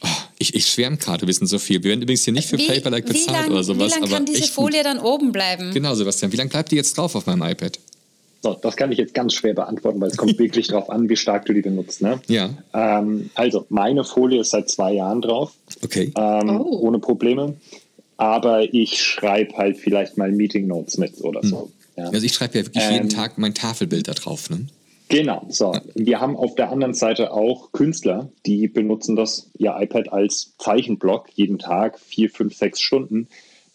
oh, 0.00 0.08
ich, 0.38 0.54
ich 0.54 0.66
schwärme 0.66 0.96
gerade, 0.96 1.22
wir 1.22 1.28
wissen 1.28 1.46
so 1.46 1.58
viel. 1.58 1.82
Wir 1.82 1.90
werden 1.90 2.00
übrigens 2.00 2.24
hier 2.24 2.32
nicht 2.32 2.48
für 2.48 2.56
Paperlike 2.56 3.06
bezahlt 3.06 3.30
lang, 3.30 3.50
oder 3.50 3.62
sowas. 3.62 3.94
Wie 3.94 4.00
lange 4.00 4.10
kann 4.10 4.24
diese 4.24 4.44
Folie 4.44 4.78
gut. 4.78 4.86
dann 4.86 5.00
oben 5.00 5.32
bleiben? 5.32 5.74
Genau, 5.74 5.94
Sebastian. 5.94 6.32
Wie 6.32 6.36
lange 6.36 6.48
bleibt 6.48 6.72
die 6.72 6.76
jetzt 6.76 6.96
drauf 6.96 7.14
auf 7.14 7.26
meinem 7.26 7.42
iPad? 7.42 7.78
So, 8.40 8.54
das 8.54 8.76
kann 8.76 8.92
ich 8.92 8.98
jetzt 8.98 9.14
ganz 9.14 9.34
schwer 9.34 9.54
beantworten, 9.54 10.00
weil 10.00 10.10
es 10.10 10.16
kommt 10.16 10.38
wirklich 10.38 10.68
darauf 10.68 10.90
an, 10.90 11.08
wie 11.08 11.16
stark 11.16 11.44
du 11.46 11.52
die 11.52 11.62
benutzt. 11.62 12.02
Ne? 12.02 12.20
Ja. 12.28 12.50
Ähm, 12.72 13.30
also, 13.34 13.66
meine 13.68 14.04
Folie 14.04 14.40
ist 14.40 14.50
seit 14.50 14.68
zwei 14.68 14.92
Jahren 14.92 15.20
drauf. 15.20 15.52
Okay. 15.82 16.12
Ähm, 16.16 16.60
oh. 16.60 16.78
Ohne 16.80 16.98
Probleme. 16.98 17.56
Aber 18.16 18.72
ich 18.72 19.02
schreibe 19.02 19.56
halt 19.56 19.78
vielleicht 19.78 20.16
mal 20.18 20.30
Meeting 20.30 20.66
Notes 20.66 20.98
mit 20.98 21.20
oder 21.22 21.42
so. 21.42 21.62
Hm. 21.62 22.04
Ja. 22.04 22.10
Also, 22.10 22.24
ich 22.24 22.32
schreibe 22.32 22.58
ja 22.58 22.64
wirklich 22.64 22.84
ähm, 22.84 22.92
jeden 22.92 23.08
Tag 23.08 23.38
mein 23.38 23.54
Tafelbild 23.54 24.06
da 24.06 24.14
drauf. 24.14 24.50
Ne? 24.50 24.66
Genau, 25.08 25.46
so. 25.48 25.72
Ja. 25.72 25.82
Wir 25.94 26.20
haben 26.20 26.36
auf 26.36 26.54
der 26.54 26.70
anderen 26.70 26.94
Seite 26.94 27.32
auch 27.32 27.72
Künstler, 27.72 28.28
die 28.46 28.68
benutzen 28.68 29.16
das, 29.16 29.50
ihr 29.58 29.74
iPad 29.78 30.12
als 30.12 30.52
Zeichenblock 30.58 31.28
jeden 31.34 31.58
Tag, 31.58 31.98
vier, 31.98 32.30
fünf, 32.30 32.54
sechs 32.54 32.80
Stunden 32.80 33.28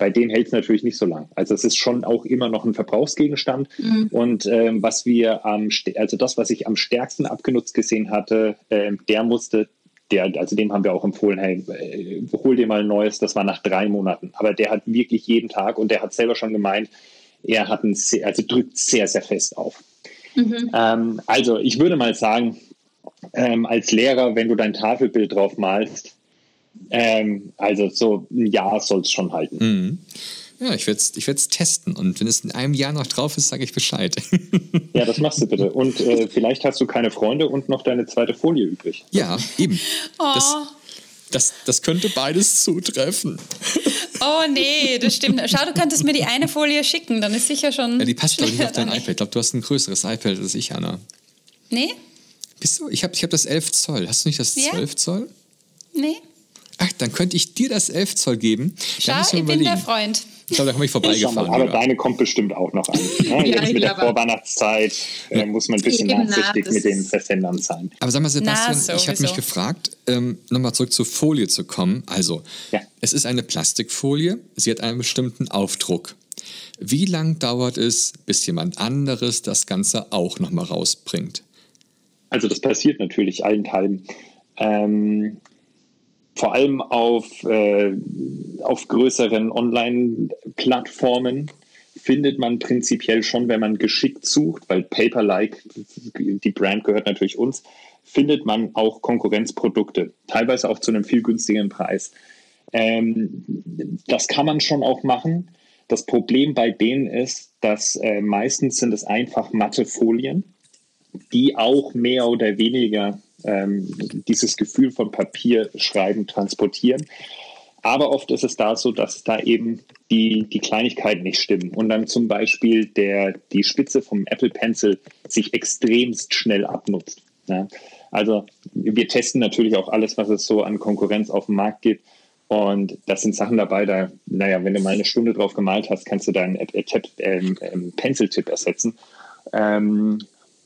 bei 0.03 0.09
denen 0.09 0.31
hält 0.31 0.47
es 0.47 0.51
natürlich 0.51 0.83
nicht 0.83 0.97
so 0.97 1.05
lang. 1.05 1.29
Also 1.33 1.53
es 1.53 1.63
ist 1.63 1.77
schon 1.77 2.03
auch 2.03 2.25
immer 2.25 2.49
noch 2.49 2.65
ein 2.65 2.73
Verbrauchsgegenstand. 2.73 3.69
Mhm. 3.77 4.09
Und 4.11 4.45
ähm, 4.47 4.83
was 4.83 5.05
wir 5.05 5.45
am, 5.45 5.69
also 5.95 6.17
das, 6.17 6.35
was 6.35 6.49
ich 6.49 6.67
am 6.67 6.75
stärksten 6.75 7.25
abgenutzt 7.25 7.73
gesehen 7.73 8.11
hatte, 8.11 8.57
äh, 8.67 8.91
der 9.07 9.23
musste 9.23 9.69
der, 10.11 10.29
also 10.37 10.57
dem 10.57 10.73
haben 10.73 10.83
wir 10.83 10.91
auch 10.91 11.05
empfohlen, 11.05 11.39
hey, 11.39 11.63
äh, 11.69 12.21
hol 12.33 12.57
dir 12.57 12.67
mal 12.67 12.81
ein 12.81 12.87
neues, 12.87 13.19
das 13.19 13.33
war 13.37 13.45
nach 13.45 13.63
drei 13.63 13.87
Monaten. 13.87 14.31
Aber 14.33 14.53
der 14.53 14.71
hat 14.71 14.81
wirklich 14.87 15.25
jeden 15.25 15.47
Tag 15.47 15.77
und 15.77 15.89
der 15.89 16.01
hat 16.01 16.13
selber 16.13 16.35
schon 16.35 16.51
gemeint, 16.51 16.89
er 17.41 17.69
hat 17.69 17.85
ein 17.85 17.95
sehr, 17.95 18.27
also 18.27 18.43
drückt 18.45 18.77
sehr, 18.77 19.07
sehr 19.07 19.21
fest 19.21 19.55
auf. 19.55 19.81
Mhm. 20.35 20.69
Ähm, 20.73 21.21
also 21.27 21.59
ich 21.59 21.79
würde 21.79 21.95
mal 21.95 22.13
sagen, 22.13 22.57
ähm, 23.33 23.65
als 23.65 23.93
Lehrer, 23.93 24.35
wenn 24.35 24.49
du 24.49 24.55
dein 24.55 24.73
Tafelbild 24.73 25.31
drauf 25.31 25.57
malst, 25.57 26.17
ähm, 26.89 27.53
also 27.57 27.89
so 27.89 28.27
ein 28.31 28.47
Jahr 28.47 28.79
soll 28.81 29.01
es 29.01 29.11
schon 29.11 29.31
halten. 29.31 29.57
Mhm. 29.59 29.97
Ja, 30.59 30.73
ich 30.73 30.87
werde 30.87 30.99
es 30.99 31.11
ich 31.17 31.25
testen 31.25 31.95
und 31.95 32.19
wenn 32.19 32.27
es 32.27 32.41
in 32.41 32.51
einem 32.51 32.73
Jahr 32.73 32.93
noch 32.93 33.07
drauf 33.07 33.35
ist, 33.37 33.49
sage 33.49 33.63
ich 33.63 33.73
Bescheid. 33.73 34.15
ja, 34.93 35.03
das 35.03 35.17
machst 35.17 35.41
du 35.41 35.47
bitte. 35.47 35.71
Und 35.71 35.99
äh, 35.99 36.27
vielleicht 36.27 36.63
hast 36.63 36.79
du 36.79 36.85
keine 36.85 37.11
Freunde 37.11 37.49
und 37.49 37.67
noch 37.67 37.81
deine 37.81 38.05
zweite 38.05 38.33
Folie 38.33 38.65
übrig. 38.65 39.03
Ja, 39.11 39.37
eben. 39.57 39.77
Oh. 40.19 40.31
Das, 40.33 40.55
das, 41.31 41.53
das 41.65 41.81
könnte 41.81 42.09
beides 42.09 42.63
zutreffen. 42.63 43.39
Oh 44.25 44.49
nee, 44.49 44.99
das 44.99 45.15
stimmt. 45.15 45.41
Schau, 45.47 45.65
du 45.65 45.73
könntest 45.73 46.05
mir 46.05 46.13
die 46.13 46.23
eine 46.23 46.47
Folie 46.47 46.85
schicken, 46.85 47.19
dann 47.19 47.33
ist 47.33 47.47
sicher 47.47 47.73
schon. 47.73 47.99
Ja, 47.99 48.05
die 48.05 48.13
passt 48.13 48.39
doch 48.39 48.45
nicht 48.45 48.63
auf 48.63 48.71
dein 48.71 48.87
iPad. 48.87 49.09
Ich 49.09 49.17
glaube, 49.17 49.33
du 49.33 49.39
hast 49.39 49.53
ein 49.53 49.59
größeres 49.59 50.05
iPad 50.05 50.39
als 50.39 50.55
ich, 50.55 50.71
Anna. 50.71 50.97
Nee? 51.69 51.93
Bist 52.61 52.79
du? 52.79 52.87
Ich 52.87 53.03
habe 53.03 53.13
ich 53.13 53.21
hab 53.21 53.31
das 53.31 53.45
11 53.45 53.73
Zoll. 53.73 54.07
Hast 54.07 54.23
du 54.23 54.29
nicht 54.29 54.39
das 54.39 54.53
12 54.53 54.89
ja? 54.91 54.95
Zoll? 54.95 55.29
Nee. 55.93 56.15
Ach, 56.83 56.91
dann 56.97 57.11
könnte 57.11 57.37
ich 57.37 57.53
dir 57.53 57.69
das 57.69 57.89
11 57.89 58.15
Zoll 58.15 58.37
geben. 58.37 58.75
Schau, 58.99 59.13
ich 59.21 59.33
überlegen. 59.33 59.47
bin 59.47 59.63
der 59.63 59.77
Freund. 59.77 60.25
Ich 60.49 60.55
glaube, 60.55 60.67
da 60.67 60.73
komme 60.73 60.85
ich 60.85 60.91
vorbeigefahren. 60.91 61.49
aber 61.49 61.67
deine 61.67 61.95
kommt 61.95 62.17
bestimmt 62.17 62.53
auch 62.53 62.73
noch 62.73 62.87
an. 62.89 62.99
Ne? 63.23 63.49
ja, 63.49 63.61
Jetzt 63.61 63.73
mit 63.73 63.83
der 63.83 63.95
Vorweihnachtszeit 63.95 64.93
äh, 65.29 65.45
muss 65.45 65.69
man 65.69 65.79
ein 65.79 65.83
bisschen 65.83 66.07
nachsichtig 66.07 66.69
mit 66.69 66.83
den 66.83 67.03
Versendern 67.05 67.57
sein. 67.57 67.89
Aber 67.99 68.11
sag 68.11 68.21
mal, 68.21 68.29
Sebastian, 68.29 68.77
Na, 68.87 68.95
ich 68.95 69.07
habe 69.07 69.21
mich 69.21 69.33
gefragt, 69.33 69.91
ähm, 70.07 70.37
nochmal 70.49 70.73
zurück 70.73 70.91
zur 70.91 71.05
Folie 71.05 71.47
zu 71.47 71.63
kommen. 71.63 72.03
Also, 72.05 72.43
ja. 72.71 72.81
es 72.99 73.13
ist 73.13 73.25
eine 73.25 73.43
Plastikfolie, 73.43 74.39
sie 74.55 74.71
hat 74.71 74.81
einen 74.81 74.97
bestimmten 74.97 75.47
Aufdruck. 75.47 76.15
Wie 76.79 77.05
lang 77.05 77.39
dauert 77.39 77.77
es, 77.77 78.13
bis 78.25 78.45
jemand 78.45 78.77
anderes 78.77 79.41
das 79.41 79.65
Ganze 79.65 80.11
auch 80.11 80.39
nochmal 80.39 80.65
rausbringt? 80.65 81.43
Also 82.29 82.47
das 82.47 82.59
passiert 82.59 82.99
natürlich 82.99 83.45
allenthalben. 83.45 84.03
Ähm, 84.57 85.37
vor 86.35 86.53
allem 86.53 86.81
auf, 86.81 87.43
äh, 87.43 87.93
auf 88.61 88.87
größeren 88.87 89.51
Online-Plattformen 89.51 91.51
findet 91.95 92.39
man 92.39 92.59
prinzipiell 92.59 93.23
schon, 93.23 93.47
wenn 93.47 93.59
man 93.59 93.77
geschickt 93.77 94.25
sucht, 94.25 94.63
weil 94.67 94.83
Paperlike, 94.83 95.57
die 96.17 96.51
Brand 96.51 96.83
gehört 96.83 97.05
natürlich 97.05 97.37
uns, 97.37 97.63
findet 98.03 98.45
man 98.45 98.71
auch 98.73 99.01
Konkurrenzprodukte, 99.01 100.13
teilweise 100.27 100.69
auch 100.69 100.79
zu 100.79 100.91
einem 100.91 101.03
viel 101.03 101.21
günstigeren 101.21 101.69
Preis. 101.69 102.11
Ähm, 102.73 103.45
das 104.07 104.27
kann 104.27 104.45
man 104.45 104.59
schon 104.59 104.83
auch 104.83 105.03
machen. 105.03 105.51
Das 105.87 106.05
Problem 106.05 106.53
bei 106.53 106.71
denen 106.71 107.07
ist, 107.07 107.53
dass 107.61 107.95
äh, 107.95 108.21
meistens 108.21 108.77
sind 108.77 108.93
es 108.93 109.03
einfach 109.03 109.53
matte 109.53 109.85
Folien, 109.85 110.43
die 111.31 111.55
auch 111.55 111.93
mehr 111.93 112.27
oder 112.27 112.57
weniger 112.57 113.19
ähm, 113.45 113.87
dieses 114.27 114.57
Gefühl 114.57 114.91
von 114.91 115.11
Papierschreiben 115.11 116.27
transportieren. 116.27 117.05
aber 117.81 118.11
oft 118.11 118.31
ist 118.31 118.43
es 118.43 118.55
da 118.55 118.75
so, 118.75 118.91
dass 118.91 119.23
da 119.23 119.39
eben 119.39 119.81
die, 120.09 120.47
die 120.51 120.59
Kleinigkeiten 120.59 121.23
nicht 121.23 121.41
stimmen 121.41 121.71
und 121.71 121.89
dann 121.89 122.07
zum 122.07 122.27
Beispiel 122.27 122.85
der, 122.85 123.33
die 123.51 123.63
Spitze 123.63 124.01
vom 124.01 124.25
Apple 124.27 124.49
Pencil 124.49 124.99
sich 125.27 125.53
extremst 125.53 126.33
schnell 126.33 126.65
abnutzt. 126.65 127.21
Ja. 127.47 127.67
Also 128.13 128.45
wir 128.73 129.07
testen 129.07 129.41
natürlich 129.41 129.75
auch 129.75 129.89
alles, 129.89 130.17
was 130.17 130.29
es 130.29 130.45
so 130.45 130.61
an 130.61 130.79
Konkurrenz 130.79 131.31
auf 131.31 131.47
dem 131.47 131.55
Markt 131.55 131.81
gibt. 131.81 132.05
Und 132.47 132.99
das 133.07 133.23
sind 133.23 133.35
Sachen 133.35 133.57
dabei, 133.57 133.85
da, 133.85 134.11
naja, 134.27 134.63
wenn 134.63 134.75
du 134.75 134.81
mal 134.81 134.93
eine 134.93 135.05
Stunde 135.05 135.33
drauf 135.33 135.55
gemalt 135.55 135.89
hast, 135.89 136.05
kannst 136.05 136.27
du 136.27 136.31
deinen 136.31 136.55
ähm, 137.17 137.57
ähm, 137.61 137.93
Pencil-Tipp 137.95 138.47
ersetzen. 138.49 138.95
Ähm, 139.51 140.19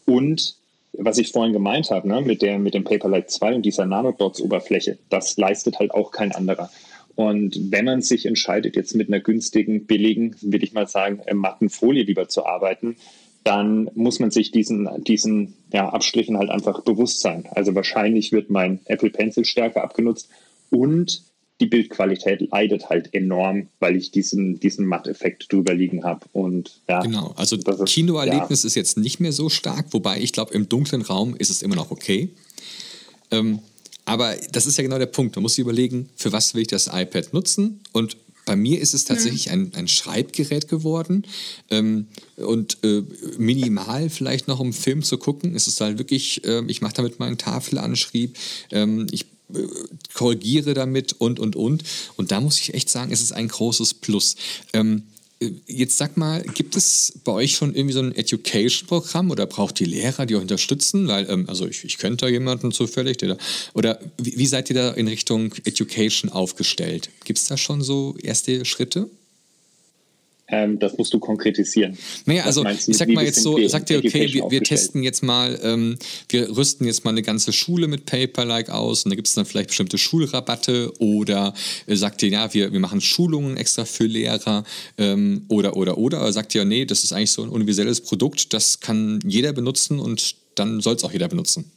und 0.06 0.58
was 0.98 1.18
ich 1.18 1.32
vorhin 1.32 1.54
gemeint 1.54 1.92
habe, 1.92 2.08
ne, 2.08 2.22
mit, 2.22 2.42
der, 2.42 2.60
mit 2.60 2.74
dem 2.74 2.84
Paperlight 2.84 3.30
2 3.30 3.56
und 3.56 3.66
dieser 3.66 3.86
Nanodots-Oberfläche, 3.86 4.98
das 5.10 5.38
leistet 5.38 5.80
halt 5.80 5.92
auch 5.92 6.12
kein 6.12 6.32
anderer. 6.32 6.70
Und 7.16 7.72
wenn 7.72 7.86
man 7.86 8.02
sich 8.02 8.26
entscheidet, 8.26 8.76
jetzt 8.76 8.96
mit 8.96 9.08
einer 9.08 9.20
günstigen, 9.20 9.88
billigen, 9.88 10.36
will 10.42 10.64
ich 10.64 10.74
mal 10.74 10.88
sagen, 10.88 11.20
äh, 11.26 11.34
matten 11.34 11.70
Folie 11.70 12.04
lieber 12.04 12.28
zu 12.28 12.46
arbeiten, 12.46 12.96
dann 13.44 13.90
muss 13.96 14.20
man 14.20 14.30
sich 14.30 14.52
diesen, 14.52 14.90
diesen 15.04 15.56
ja, 15.72 15.90
Abstrichen 15.90 16.38
halt 16.38 16.50
einfach 16.50 16.82
bewusst 16.82 17.22
sein. 17.22 17.48
Also 17.52 17.74
wahrscheinlich 17.74 18.32
wird 18.32 18.50
mein 18.50 18.82
Apple 18.86 19.10
Pencil 19.10 19.46
stärker 19.46 19.84
abgenutzt 19.84 20.30
und 20.70 21.24
die 21.60 21.66
Bildqualität 21.66 22.42
leidet 22.52 22.90
halt 22.90 23.14
enorm, 23.14 23.68
weil 23.80 23.96
ich 23.96 24.12
diesen, 24.12 24.60
diesen 24.60 24.86
Matteffekt 24.86 25.52
drüber 25.52 25.74
liegen 25.74 26.04
habe. 26.04 26.26
Und 26.32 26.82
ja, 26.88 27.02
genau, 27.02 27.34
also 27.36 27.58
das 27.58 27.84
Kinoerlebnis 27.86 28.64
ja. 28.64 28.68
ist 28.68 28.76
jetzt 28.76 28.98
nicht 28.98 29.20
mehr 29.20 29.32
so 29.32 29.50
stark, 29.50 29.88
wobei 29.92 30.20
ich 30.20 30.34
glaube, 30.34 30.54
im 30.54 30.70
dunklen 30.70 31.02
Raum 31.02 31.36
ist 31.36 31.50
es 31.50 31.62
immer 31.62 31.76
noch 31.76 31.92
okay. 31.92 32.30
Ähm, 33.32 33.60
aber 34.06 34.36
das 34.52 34.68
ist 34.68 34.78
ja 34.78 34.84
genau 34.84 35.00
der 35.00 35.08
Punkt. 35.08 35.36
Man 35.36 35.44
muss 35.44 35.56
sich 35.56 35.64
überlegen, 35.64 36.10
für 36.16 36.32
was 36.32 36.54
will 36.54 36.62
ich 36.62 36.68
das 36.68 36.88
iPad 36.88 37.34
nutzen 37.34 37.82
und 37.92 38.18
bei 38.46 38.56
mir 38.56 38.80
ist 38.80 38.94
es 38.94 39.04
tatsächlich 39.04 39.52
ein, 39.52 39.74
ein 39.76 39.90
Schreibgerät 39.90 40.70
geworden 40.70 41.28
ähm, 41.70 42.08
und 42.38 42.78
äh, 42.82 43.04
minimal 43.38 44.10
vielleicht 44.10 44.48
noch, 44.48 44.62
um 44.62 44.72
Film 44.72 45.04
zu 45.04 45.18
gucken. 45.18 45.54
Es 45.54 45.68
ist 45.68 45.82
halt 45.82 45.98
wirklich, 45.98 46.46
äh, 46.46 46.64
ich 46.68 46.82
mache 46.82 46.94
damit 46.94 47.20
meinen 47.20 47.38
Tafelanschrieb, 47.38 48.38
ähm, 48.72 49.06
ich 49.12 49.26
korrigiere 50.14 50.74
damit 50.74 51.14
und, 51.14 51.40
und, 51.40 51.56
und. 51.56 51.84
Und 52.16 52.32
da 52.32 52.42
muss 52.42 52.60
ich 52.60 52.74
echt 52.74 52.90
sagen, 52.90 53.12
es 53.12 53.22
ist 53.22 53.32
ein 53.32 53.48
großes 53.48 53.96
Plus. 53.96 54.36
Ähm, 54.74 55.04
Jetzt 55.68 56.00
sag 56.00 56.18
mal, 56.18 56.42
gibt 56.42 56.76
es 56.76 57.14
bei 57.24 57.32
euch 57.32 57.56
schon 57.56 57.76
irgendwie 57.76 57.94
so 57.94 58.00
ein 58.00 58.16
Education-Programm 58.16 59.30
oder 59.30 59.46
braucht 59.46 59.78
die 59.78 59.86
Lehrer, 59.86 60.26
die 60.26 60.36
euch 60.36 60.42
unterstützen? 60.42 61.08
Weil, 61.08 61.30
ähm, 61.30 61.48
also 61.48 61.68
ich, 61.68 61.84
ich 61.84 62.00
könnte 62.00 62.26
da 62.26 62.32
jemanden 62.32 62.72
zufällig, 62.72 63.18
der 63.18 63.30
da, 63.30 63.38
oder 63.76 64.00
wie, 64.18 64.36
wie 64.36 64.48
seid 64.48 64.72
ihr 64.72 64.76
da 64.76 64.92
in 64.94 65.08
Richtung 65.08 65.54
Education 65.64 66.32
aufgestellt? 66.32 67.12
Gibt 67.24 67.38
es 67.38 67.46
da 67.46 67.56
schon 67.56 67.84
so 67.84 68.16
erste 68.20 68.66
Schritte? 68.66 69.12
Ähm, 70.50 70.80
das 70.80 70.98
musst 70.98 71.14
du 71.14 71.20
konkretisieren. 71.20 71.98
Naja, 72.26 72.44
also 72.46 72.66
ich 72.66 72.98
sag 72.98 73.10
mal 73.10 73.26
jetzt 73.26 73.42
so, 73.42 73.66
sagt 73.68 73.90
ihr, 73.90 73.98
okay, 73.98 74.32
wir, 74.34 74.50
wir 74.50 74.64
testen 74.64 75.04
jetzt 75.04 75.22
mal, 75.22 75.60
ähm, 75.62 75.98
wir 76.30 76.56
rüsten 76.56 76.88
jetzt 76.88 77.04
mal 77.04 77.12
eine 77.12 77.22
ganze 77.22 77.52
Schule 77.52 77.88
mit 77.88 78.06
Paperlike 78.06 78.74
aus 78.74 79.04
und 79.04 79.10
da 79.10 79.16
gibt 79.16 79.28
es 79.28 79.34
dann 79.34 79.46
vielleicht 79.46 79.70
bestimmte 79.70 79.98
Schulrabatte 79.98 80.94
oder 81.00 81.54
äh, 81.86 81.96
sagt 81.96 82.24
ihr, 82.24 82.30
ja, 82.30 82.54
wir, 82.54 82.72
wir 82.72 82.80
machen 82.80 83.02
Schulungen 83.02 83.58
extra 83.58 83.84
für 83.84 84.06
Lehrer 84.06 84.64
ähm, 84.98 85.44
oder, 85.50 85.76
oder, 85.76 85.98
oder, 85.98 86.18
oder 86.18 86.32
sagt 86.32 86.56
ihr, 86.56 86.66
nee, 86.66 86.86
das 86.86 87.04
ist 87.04 87.12
eigentlich 87.12 87.32
so 87.32 87.44
ein 87.44 87.50
universelles 87.50 88.02
Produkt, 88.02 88.54
das 88.54 88.80
kann 88.80 89.20
jeder 89.26 89.52
benutzen 89.54 90.00
und 90.00 90.36
dann 90.56 90.82
soll 90.82 90.96
es 90.96 91.04
auch 91.04 91.12
jeder 91.12 91.28
benutzen. 91.28 91.72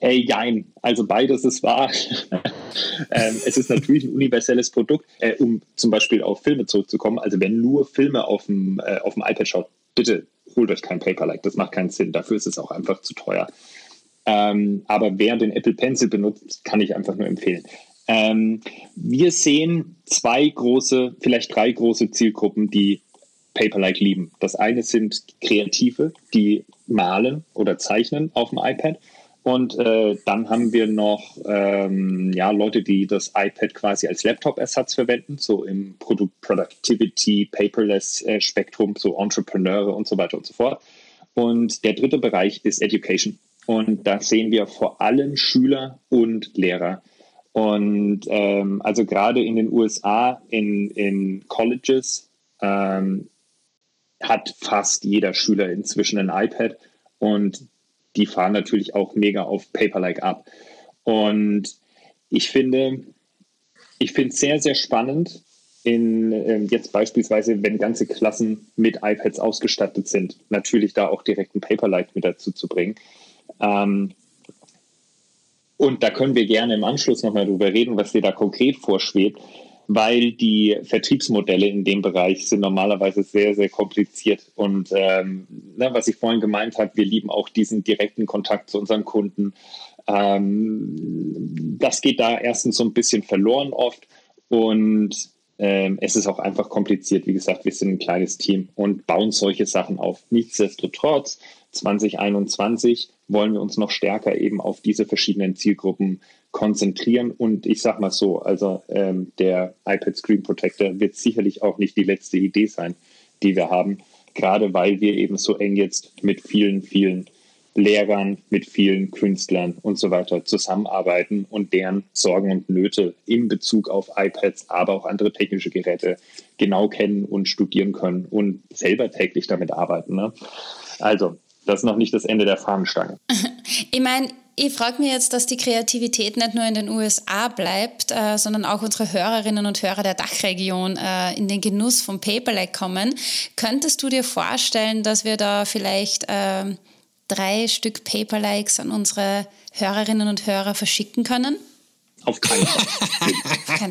Ey, 0.00 0.24
jein. 0.26 0.72
Also 0.82 1.06
beides 1.06 1.44
ist 1.44 1.62
wahr. 1.62 1.90
ähm, 3.10 3.36
es 3.44 3.56
ist 3.56 3.68
natürlich 3.68 4.04
ein 4.04 4.14
universelles 4.14 4.70
Produkt, 4.70 5.06
äh, 5.20 5.34
um 5.36 5.60
zum 5.76 5.90
Beispiel 5.90 6.22
auf 6.22 6.42
Filme 6.42 6.66
zurückzukommen. 6.66 7.18
Also 7.18 7.38
wenn 7.38 7.60
nur 7.60 7.86
Filme 7.86 8.26
auf 8.26 8.46
dem, 8.46 8.80
äh, 8.84 8.98
auf 9.00 9.14
dem 9.14 9.22
iPad 9.26 9.46
schaut, 9.46 9.66
bitte 9.94 10.26
holt 10.56 10.70
euch 10.70 10.82
kein 10.82 11.00
Paperlike. 11.00 11.42
Das 11.42 11.54
macht 11.54 11.72
keinen 11.72 11.90
Sinn. 11.90 12.12
Dafür 12.12 12.36
ist 12.36 12.46
es 12.46 12.58
auch 12.58 12.70
einfach 12.70 13.02
zu 13.02 13.14
teuer. 13.14 13.46
Ähm, 14.26 14.82
aber 14.86 15.18
wer 15.18 15.36
den 15.36 15.52
Apple 15.52 15.74
Pencil 15.74 16.08
benutzt, 16.08 16.64
kann 16.64 16.80
ich 16.80 16.96
einfach 16.96 17.14
nur 17.14 17.26
empfehlen. 17.26 17.64
Ähm, 18.06 18.60
wir 18.96 19.30
sehen 19.32 19.96
zwei 20.04 20.48
große, 20.48 21.16
vielleicht 21.20 21.54
drei 21.54 21.70
große 21.72 22.10
Zielgruppen, 22.10 22.70
die 22.70 23.02
Paperlike 23.54 24.02
lieben. 24.02 24.32
Das 24.40 24.54
eine 24.54 24.82
sind 24.82 25.24
Kreative, 25.40 26.12
die 26.34 26.64
malen 26.86 27.44
oder 27.54 27.78
zeichnen 27.78 28.30
auf 28.34 28.50
dem 28.50 28.58
iPad. 28.62 28.98
Und 29.42 29.78
äh, 29.78 30.16
dann 30.26 30.50
haben 30.50 30.72
wir 30.72 30.86
noch 30.86 31.38
ähm, 31.46 32.32
ja, 32.34 32.50
Leute, 32.50 32.82
die 32.82 33.06
das 33.06 33.32
iPad 33.34 33.74
quasi 33.74 34.06
als 34.06 34.22
Laptop-Ersatz 34.22 34.94
verwenden, 34.94 35.38
so 35.38 35.64
im 35.64 35.96
Product 35.98 36.28
Productivity, 36.42 37.48
Paperless-Spektrum, 37.50 38.90
äh, 38.90 38.98
so 38.98 39.16
Entrepreneure 39.16 39.96
und 39.96 40.06
so 40.06 40.18
weiter 40.18 40.36
und 40.36 40.46
so 40.46 40.52
fort. 40.52 40.82
Und 41.32 41.84
der 41.84 41.94
dritte 41.94 42.18
Bereich 42.18 42.64
ist 42.64 42.82
Education. 42.82 43.38
Und 43.66 44.06
da 44.06 44.20
sehen 44.20 44.50
wir 44.50 44.66
vor 44.66 45.00
allem 45.00 45.36
Schüler 45.36 46.00
und 46.10 46.56
Lehrer. 46.56 47.02
Und 47.52 48.26
ähm, 48.28 48.82
also 48.82 49.06
gerade 49.06 49.42
in 49.42 49.56
den 49.56 49.72
USA, 49.72 50.42
in, 50.50 50.90
in 50.90 51.44
Colleges, 51.48 52.28
ähm, 52.60 53.28
hat 54.22 54.54
fast 54.58 55.04
jeder 55.04 55.32
Schüler 55.32 55.70
inzwischen 55.70 56.18
ein 56.18 56.46
iPad. 56.46 56.76
Und 57.18 57.69
die 58.16 58.26
fahren 58.26 58.52
natürlich 58.52 58.94
auch 58.94 59.14
mega 59.14 59.42
auf 59.42 59.72
Paperlike 59.72 60.22
ab. 60.22 60.46
Und 61.04 61.76
ich 62.28 62.50
finde, 62.50 63.04
ich 63.98 64.12
finde 64.12 64.30
es 64.30 64.40
sehr, 64.40 64.60
sehr 64.60 64.74
spannend, 64.74 65.42
in 65.82 66.32
ähm, 66.32 66.68
jetzt 66.70 66.92
beispielsweise, 66.92 67.62
wenn 67.62 67.78
ganze 67.78 68.06
Klassen 68.06 68.70
mit 68.76 68.98
iPads 69.02 69.38
ausgestattet 69.38 70.08
sind, 70.08 70.36
natürlich 70.50 70.92
da 70.92 71.08
auch 71.08 71.22
direkt 71.22 71.54
ein 71.54 71.60
Paperlike 71.60 72.10
mit 72.14 72.24
dazu 72.24 72.52
zu 72.52 72.68
bringen. 72.68 72.96
Ähm, 73.60 74.12
und 75.78 76.02
da 76.02 76.10
können 76.10 76.34
wir 76.34 76.44
gerne 76.44 76.74
im 76.74 76.84
Anschluss 76.84 77.22
nochmal 77.22 77.46
drüber 77.46 77.72
reden, 77.72 77.96
was 77.96 78.12
dir 78.12 78.20
da 78.20 78.32
konkret 78.32 78.76
vorschwebt 78.76 79.40
weil 79.92 80.30
die 80.30 80.78
Vertriebsmodelle 80.84 81.66
in 81.66 81.82
dem 81.82 82.00
Bereich 82.00 82.48
sind 82.48 82.60
normalerweise 82.60 83.24
sehr, 83.24 83.56
sehr 83.56 83.68
kompliziert. 83.68 84.52
Und 84.54 84.90
ähm, 84.94 85.48
ne, 85.76 85.90
was 85.92 86.06
ich 86.06 86.14
vorhin 86.14 86.40
gemeint 86.40 86.78
habe, 86.78 86.92
wir 86.94 87.04
lieben 87.04 87.28
auch 87.28 87.48
diesen 87.48 87.82
direkten 87.82 88.24
Kontakt 88.24 88.70
zu 88.70 88.78
unseren 88.78 89.04
Kunden. 89.04 89.52
Ähm, 90.06 91.76
das 91.80 92.02
geht 92.02 92.20
da 92.20 92.38
erstens 92.38 92.76
so 92.76 92.84
ein 92.84 92.92
bisschen 92.92 93.24
verloren 93.24 93.72
oft 93.72 94.06
und 94.48 95.30
ähm, 95.58 95.98
es 96.00 96.14
ist 96.14 96.28
auch 96.28 96.38
einfach 96.38 96.68
kompliziert. 96.68 97.26
Wie 97.26 97.32
gesagt, 97.32 97.64
wir 97.64 97.72
sind 97.72 97.88
ein 97.88 97.98
kleines 97.98 98.38
Team 98.38 98.68
und 98.76 99.08
bauen 99.08 99.32
solche 99.32 99.66
Sachen 99.66 99.98
auf. 99.98 100.22
Nichtsdestotrotz, 100.30 101.40
2021 101.72 103.10
wollen 103.32 103.52
wir 103.52 103.60
uns 103.60 103.76
noch 103.76 103.90
stärker 103.90 104.38
eben 104.38 104.60
auf 104.60 104.80
diese 104.80 105.06
verschiedenen 105.06 105.56
Zielgruppen 105.56 106.20
konzentrieren. 106.50 107.30
Und 107.30 107.66
ich 107.66 107.80
sage 107.80 108.00
mal 108.00 108.10
so, 108.10 108.40
also 108.40 108.82
ähm, 108.88 109.32
der 109.38 109.74
iPad 109.86 110.16
Screen 110.16 110.42
Protector 110.42 110.98
wird 110.98 111.14
sicherlich 111.14 111.62
auch 111.62 111.78
nicht 111.78 111.96
die 111.96 112.02
letzte 112.02 112.38
Idee 112.38 112.66
sein, 112.66 112.96
die 113.42 113.56
wir 113.56 113.70
haben, 113.70 113.98
gerade 114.34 114.74
weil 114.74 115.00
wir 115.00 115.14
eben 115.14 115.36
so 115.36 115.56
eng 115.58 115.76
jetzt 115.76 116.22
mit 116.22 116.40
vielen, 116.40 116.82
vielen 116.82 117.26
Lehrern, 117.74 118.38
mit 118.50 118.66
vielen 118.66 119.12
Künstlern 119.12 119.76
und 119.82 119.98
so 119.98 120.10
weiter 120.10 120.44
zusammenarbeiten 120.44 121.46
und 121.50 121.72
deren 121.72 122.04
Sorgen 122.12 122.50
und 122.50 122.68
Nöte 122.68 123.14
in 123.26 123.46
Bezug 123.46 123.88
auf 123.88 124.10
iPads, 124.16 124.68
aber 124.70 124.94
auch 124.94 125.06
andere 125.06 125.32
technische 125.32 125.70
Geräte 125.70 126.16
genau 126.58 126.88
kennen 126.88 127.24
und 127.24 127.48
studieren 127.48 127.92
können 127.92 128.26
und 128.28 128.62
selber 128.72 129.10
täglich 129.10 129.46
damit 129.46 129.72
arbeiten. 129.72 130.16
Ne? 130.16 130.32
Also, 130.98 131.36
das 131.66 131.80
ist 131.80 131.84
noch 131.84 131.96
nicht 131.96 132.14
das 132.14 132.24
Ende 132.24 132.44
der 132.44 132.56
Fahnenstange. 132.56 133.18
Ich 133.92 134.00
meine, 134.00 134.28
ich 134.56 134.74
frage 134.74 135.00
mich 135.00 135.10
jetzt, 135.10 135.32
dass 135.32 135.46
die 135.46 135.56
Kreativität 135.56 136.36
nicht 136.36 136.54
nur 136.54 136.66
in 136.66 136.74
den 136.74 136.88
USA 136.88 137.48
bleibt, 137.48 138.10
äh, 138.10 138.36
sondern 138.36 138.64
auch 138.64 138.82
unsere 138.82 139.10
Hörerinnen 139.10 139.64
und 139.64 139.82
Hörer 139.82 140.02
der 140.02 140.14
Dachregion 140.14 140.98
äh, 140.98 141.32
in 141.34 141.48
den 141.48 141.60
Genuss 141.60 142.02
vom 142.02 142.20
Paperlike 142.20 142.72
kommen. 142.76 143.14
Könntest 143.56 144.02
du 144.02 144.08
dir 144.08 144.22
vorstellen, 144.22 145.02
dass 145.02 145.24
wir 145.24 145.36
da 145.36 145.64
vielleicht 145.64 146.28
äh, 146.28 146.76
drei 147.28 147.68
Stück 147.68 148.04
Paperlikes 148.04 148.80
an 148.80 148.90
unsere 148.90 149.46
Hörerinnen 149.72 150.28
und 150.28 150.46
Hörer 150.46 150.74
verschicken 150.74 151.24
können? 151.24 151.56
Auf 152.24 152.40
keinen 152.40 152.66
Fall. 152.66 152.82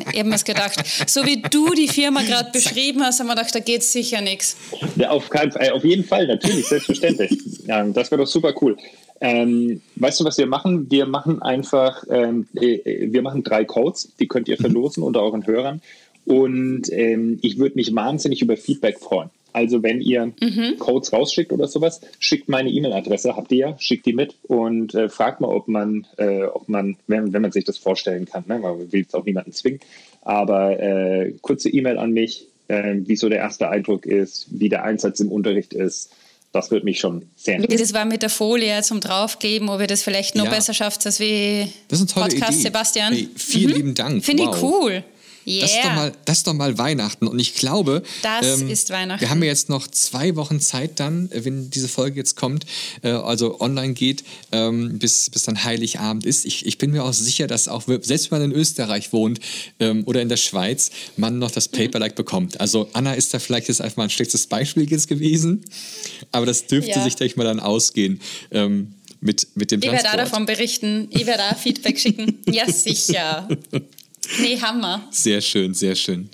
ich 0.12 0.18
habe 0.18 0.28
mir 0.28 0.38
gedacht, 0.38 0.82
so 1.06 1.24
wie 1.26 1.42
du 1.42 1.74
die 1.74 1.88
Firma 1.88 2.22
gerade 2.22 2.50
beschrieben 2.52 3.02
hast, 3.02 3.20
haben 3.20 3.26
wir 3.26 3.34
gedacht, 3.34 3.54
da 3.54 3.60
geht 3.60 3.82
es 3.82 3.92
sicher 3.92 4.20
nichts. 4.20 4.56
Ja, 4.96 5.10
auf, 5.10 5.28
keinen 5.28 5.52
Fall, 5.52 5.70
auf 5.70 5.84
jeden 5.84 6.04
Fall, 6.04 6.26
natürlich, 6.26 6.66
selbstverständlich. 6.66 7.36
Ja, 7.66 7.82
das 7.84 8.10
wäre 8.10 8.22
doch 8.22 8.28
super 8.28 8.54
cool. 8.60 8.76
Ähm, 9.20 9.82
weißt 9.96 10.20
du, 10.20 10.24
was 10.24 10.38
wir 10.38 10.46
machen? 10.46 10.90
Wir 10.90 11.06
machen 11.06 11.42
einfach, 11.42 12.04
ähm, 12.10 12.46
äh, 12.54 13.12
wir 13.12 13.22
machen 13.22 13.42
drei 13.42 13.64
Codes, 13.64 14.12
die 14.18 14.28
könnt 14.28 14.48
ihr 14.48 14.56
mhm. 14.58 14.62
verlosen 14.62 15.02
unter 15.02 15.22
euren 15.22 15.46
Hörern. 15.46 15.82
Und 16.24 16.90
ähm, 16.92 17.38
ich 17.42 17.58
würde 17.58 17.74
mich 17.74 17.94
wahnsinnig 17.94 18.42
über 18.42 18.56
Feedback 18.56 18.98
freuen. 18.98 19.30
Also 19.52 19.82
wenn 19.82 20.00
ihr 20.00 20.26
mhm. 20.40 20.78
Codes 20.78 21.12
rausschickt 21.12 21.52
oder 21.52 21.66
sowas, 21.66 22.00
schickt 22.18 22.48
meine 22.48 22.70
E-Mail-Adresse, 22.70 23.36
habt 23.36 23.52
ihr 23.52 23.58
ja, 23.58 23.76
schickt 23.78 24.06
die 24.06 24.12
mit 24.12 24.36
und 24.42 24.94
äh, 24.94 25.08
fragt 25.08 25.40
mal, 25.40 25.48
ob 25.48 25.68
man, 25.68 26.06
äh, 26.16 26.44
ob 26.44 26.68
man, 26.68 26.96
wenn, 27.06 27.32
wenn 27.32 27.42
man 27.42 27.52
sich 27.52 27.64
das 27.64 27.78
vorstellen 27.78 28.26
kann, 28.26 28.44
ne? 28.46 28.58
man 28.58 28.92
will 28.92 29.00
jetzt 29.00 29.14
auch 29.14 29.24
niemanden 29.24 29.52
zwingen, 29.52 29.80
aber 30.22 30.78
äh, 30.80 31.34
kurze 31.40 31.70
E-Mail 31.70 31.98
an 31.98 32.12
mich, 32.12 32.46
äh, 32.68 32.96
wie 33.00 33.16
so 33.16 33.28
der 33.28 33.38
erste 33.38 33.68
Eindruck 33.68 34.06
ist, 34.06 34.46
wie 34.50 34.68
der 34.68 34.84
Einsatz 34.84 35.20
im 35.20 35.30
Unterricht 35.30 35.72
ist, 35.74 36.12
das 36.52 36.70
würde 36.70 36.84
mich 36.84 36.98
schon 36.98 37.22
sehr 37.36 37.56
interessieren. 37.56 37.80
Das 37.80 37.94
war 37.94 38.04
mit 38.04 38.22
der 38.22 38.30
Folie 38.30 38.82
zum 38.82 39.00
Draufkleben, 39.00 39.68
ob 39.68 39.80
ihr 39.80 39.86
das 39.86 40.02
vielleicht 40.02 40.34
noch 40.34 40.46
ja. 40.46 40.50
besser 40.50 40.74
schafft 40.74 41.06
als 41.06 41.20
wie 41.20 41.68
das 41.88 42.00
ist 42.00 42.16
eine 42.16 42.28
tolle 42.28 42.34
Podcast, 42.34 42.52
Idee. 42.54 42.62
Sebastian. 42.62 43.12
Hey, 43.12 43.28
vielen 43.36 43.70
mhm. 43.70 43.76
lieben 43.76 43.94
Dank. 43.94 44.24
Finde 44.24 44.44
wow. 44.44 44.56
ich 44.56 44.62
cool. 44.62 45.04
Yeah. 45.46 45.62
Das, 45.62 45.70
ist 45.70 45.84
doch 45.84 45.94
mal, 45.94 46.12
das 46.24 46.38
ist 46.38 46.46
doch 46.46 46.54
mal 46.54 46.78
Weihnachten. 46.78 47.26
Und 47.26 47.38
ich 47.38 47.54
glaube, 47.54 48.02
das 48.22 48.60
ähm, 48.60 48.68
ist 48.68 48.90
Weihnachten. 48.90 49.20
wir 49.20 49.30
haben 49.30 49.42
ja 49.42 49.48
jetzt 49.48 49.68
noch 49.68 49.86
zwei 49.86 50.36
Wochen 50.36 50.60
Zeit 50.60 51.00
dann, 51.00 51.30
wenn 51.32 51.70
diese 51.70 51.88
Folge 51.88 52.16
jetzt 52.16 52.36
kommt, 52.36 52.66
äh, 53.02 53.10
also 53.10 53.60
online 53.60 53.94
geht, 53.94 54.24
ähm, 54.52 54.98
bis, 54.98 55.30
bis 55.30 55.44
dann 55.44 55.64
Heiligabend 55.64 56.26
ist. 56.26 56.44
Ich, 56.44 56.66
ich 56.66 56.78
bin 56.78 56.90
mir 56.90 57.04
auch 57.04 57.12
sicher, 57.12 57.46
dass 57.46 57.68
auch, 57.68 57.84
selbst 57.86 58.30
wenn 58.30 58.40
man 58.40 58.50
in 58.50 58.56
Österreich 58.56 59.12
wohnt 59.12 59.40
ähm, 59.78 60.04
oder 60.04 60.20
in 60.20 60.28
der 60.28 60.36
Schweiz, 60.36 60.90
man 61.16 61.38
noch 61.38 61.50
das 61.50 61.68
Paper-like 61.68 62.14
bekommt. 62.14 62.60
Also 62.60 62.88
Anna 62.92 63.14
ist 63.14 63.32
da 63.32 63.38
vielleicht 63.38 63.68
jetzt 63.68 63.80
einfach 63.80 63.98
mal 63.98 64.04
ein 64.04 64.10
schlechtes 64.10 64.46
Beispiel 64.46 64.90
jetzt 64.90 65.08
gewesen, 65.08 65.64
aber 66.32 66.46
das 66.46 66.66
dürfte 66.66 66.90
ja. 66.90 67.02
sich, 67.02 67.16
denke 67.16 67.32
ich 67.32 67.36
mal, 67.36 67.44
dann 67.44 67.60
ausgehen. 67.60 68.20
Ähm, 68.50 68.94
mit, 69.22 69.48
mit 69.54 69.70
dem 69.70 69.82
ich 69.82 69.90
werde 69.90 70.04
da 70.04 70.16
davon 70.16 70.46
berichten. 70.46 71.08
Ich 71.10 71.26
werde 71.26 71.42
da 71.50 71.54
Feedback 71.54 71.98
schicken. 71.98 72.38
Ja, 72.46 72.70
sicher. 72.70 73.48
Nee, 74.40 74.60
Hammer. 74.60 75.08
Sehr 75.10 75.40
schön, 75.40 75.74
sehr 75.74 75.94
schön. 75.94 76.30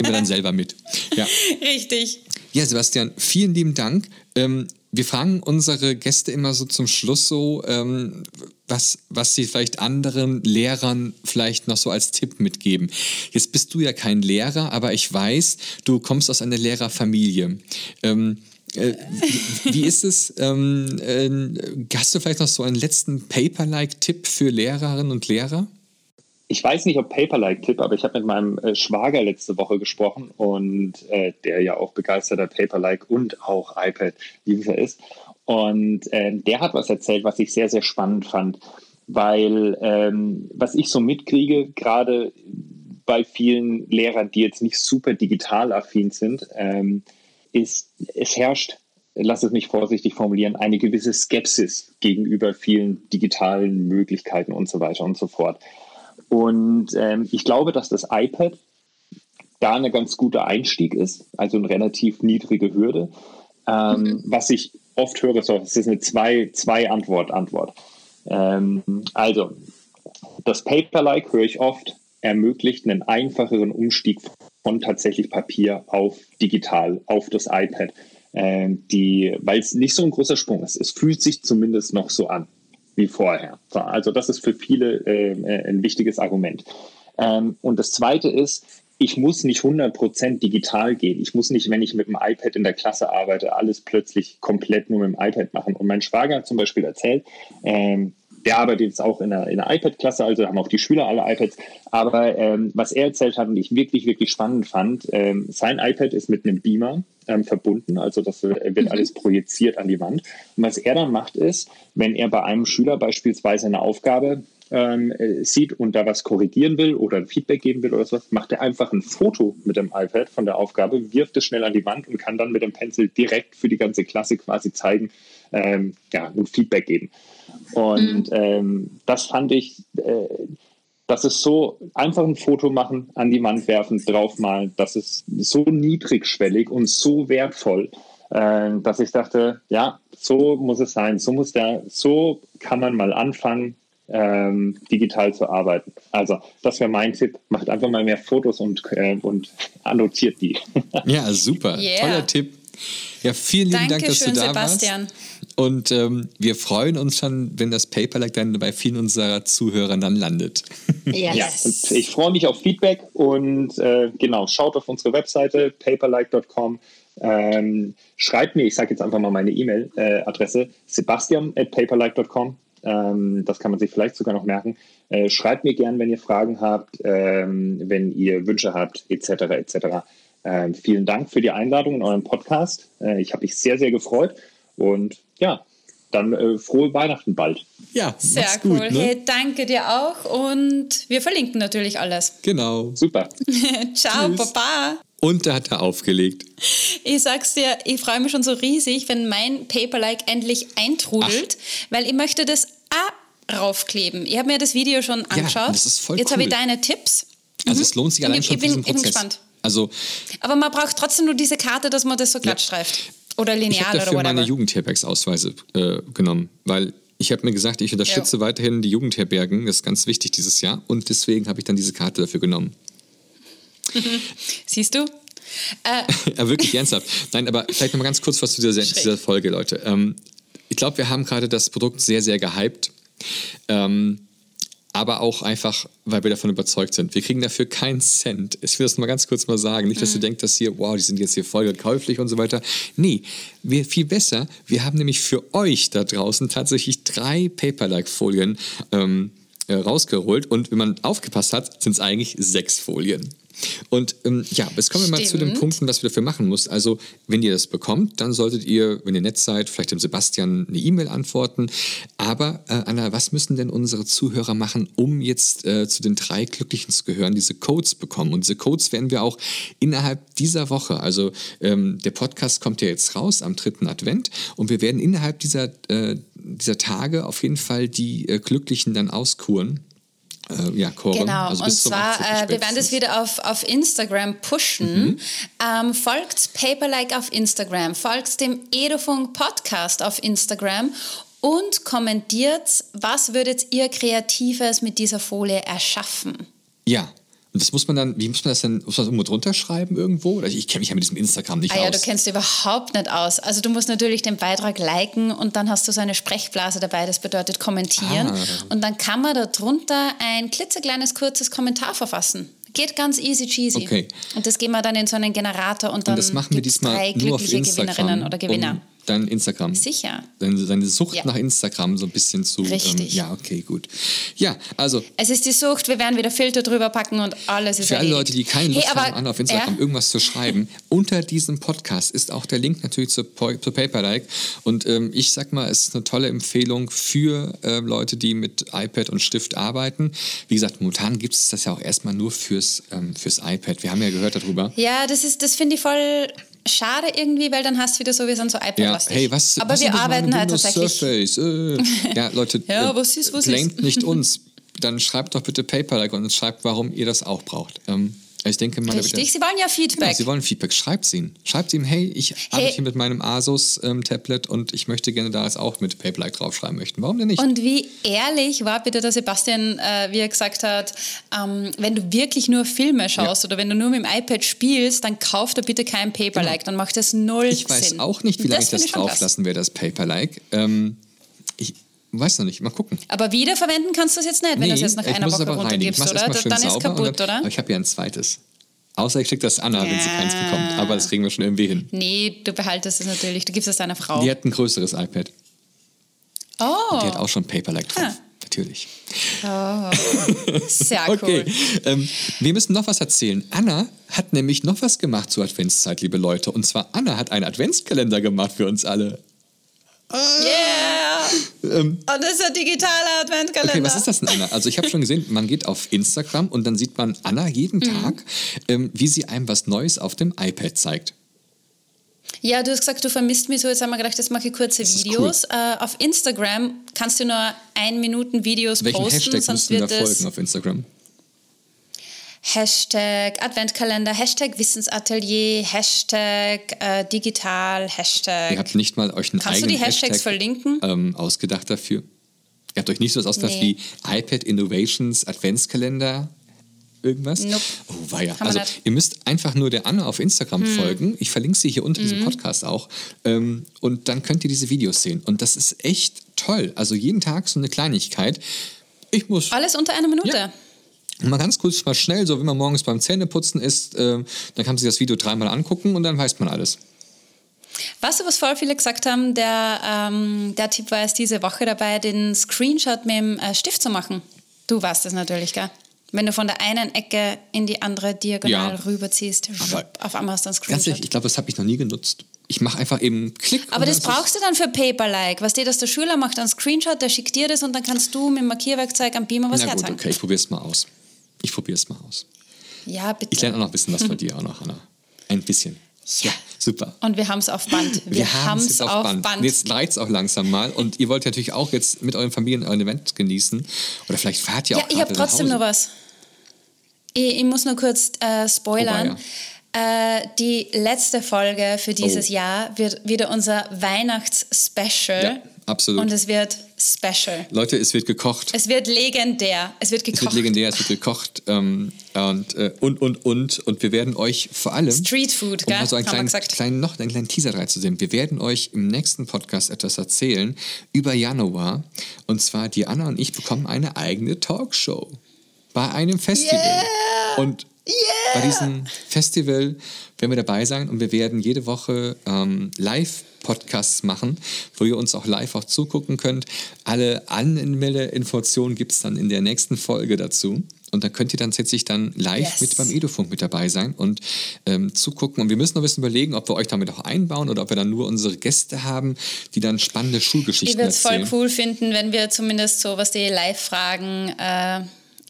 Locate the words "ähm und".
87.16-87.78, 411.64-412.22, 453.24-454.08, 521.46-522.54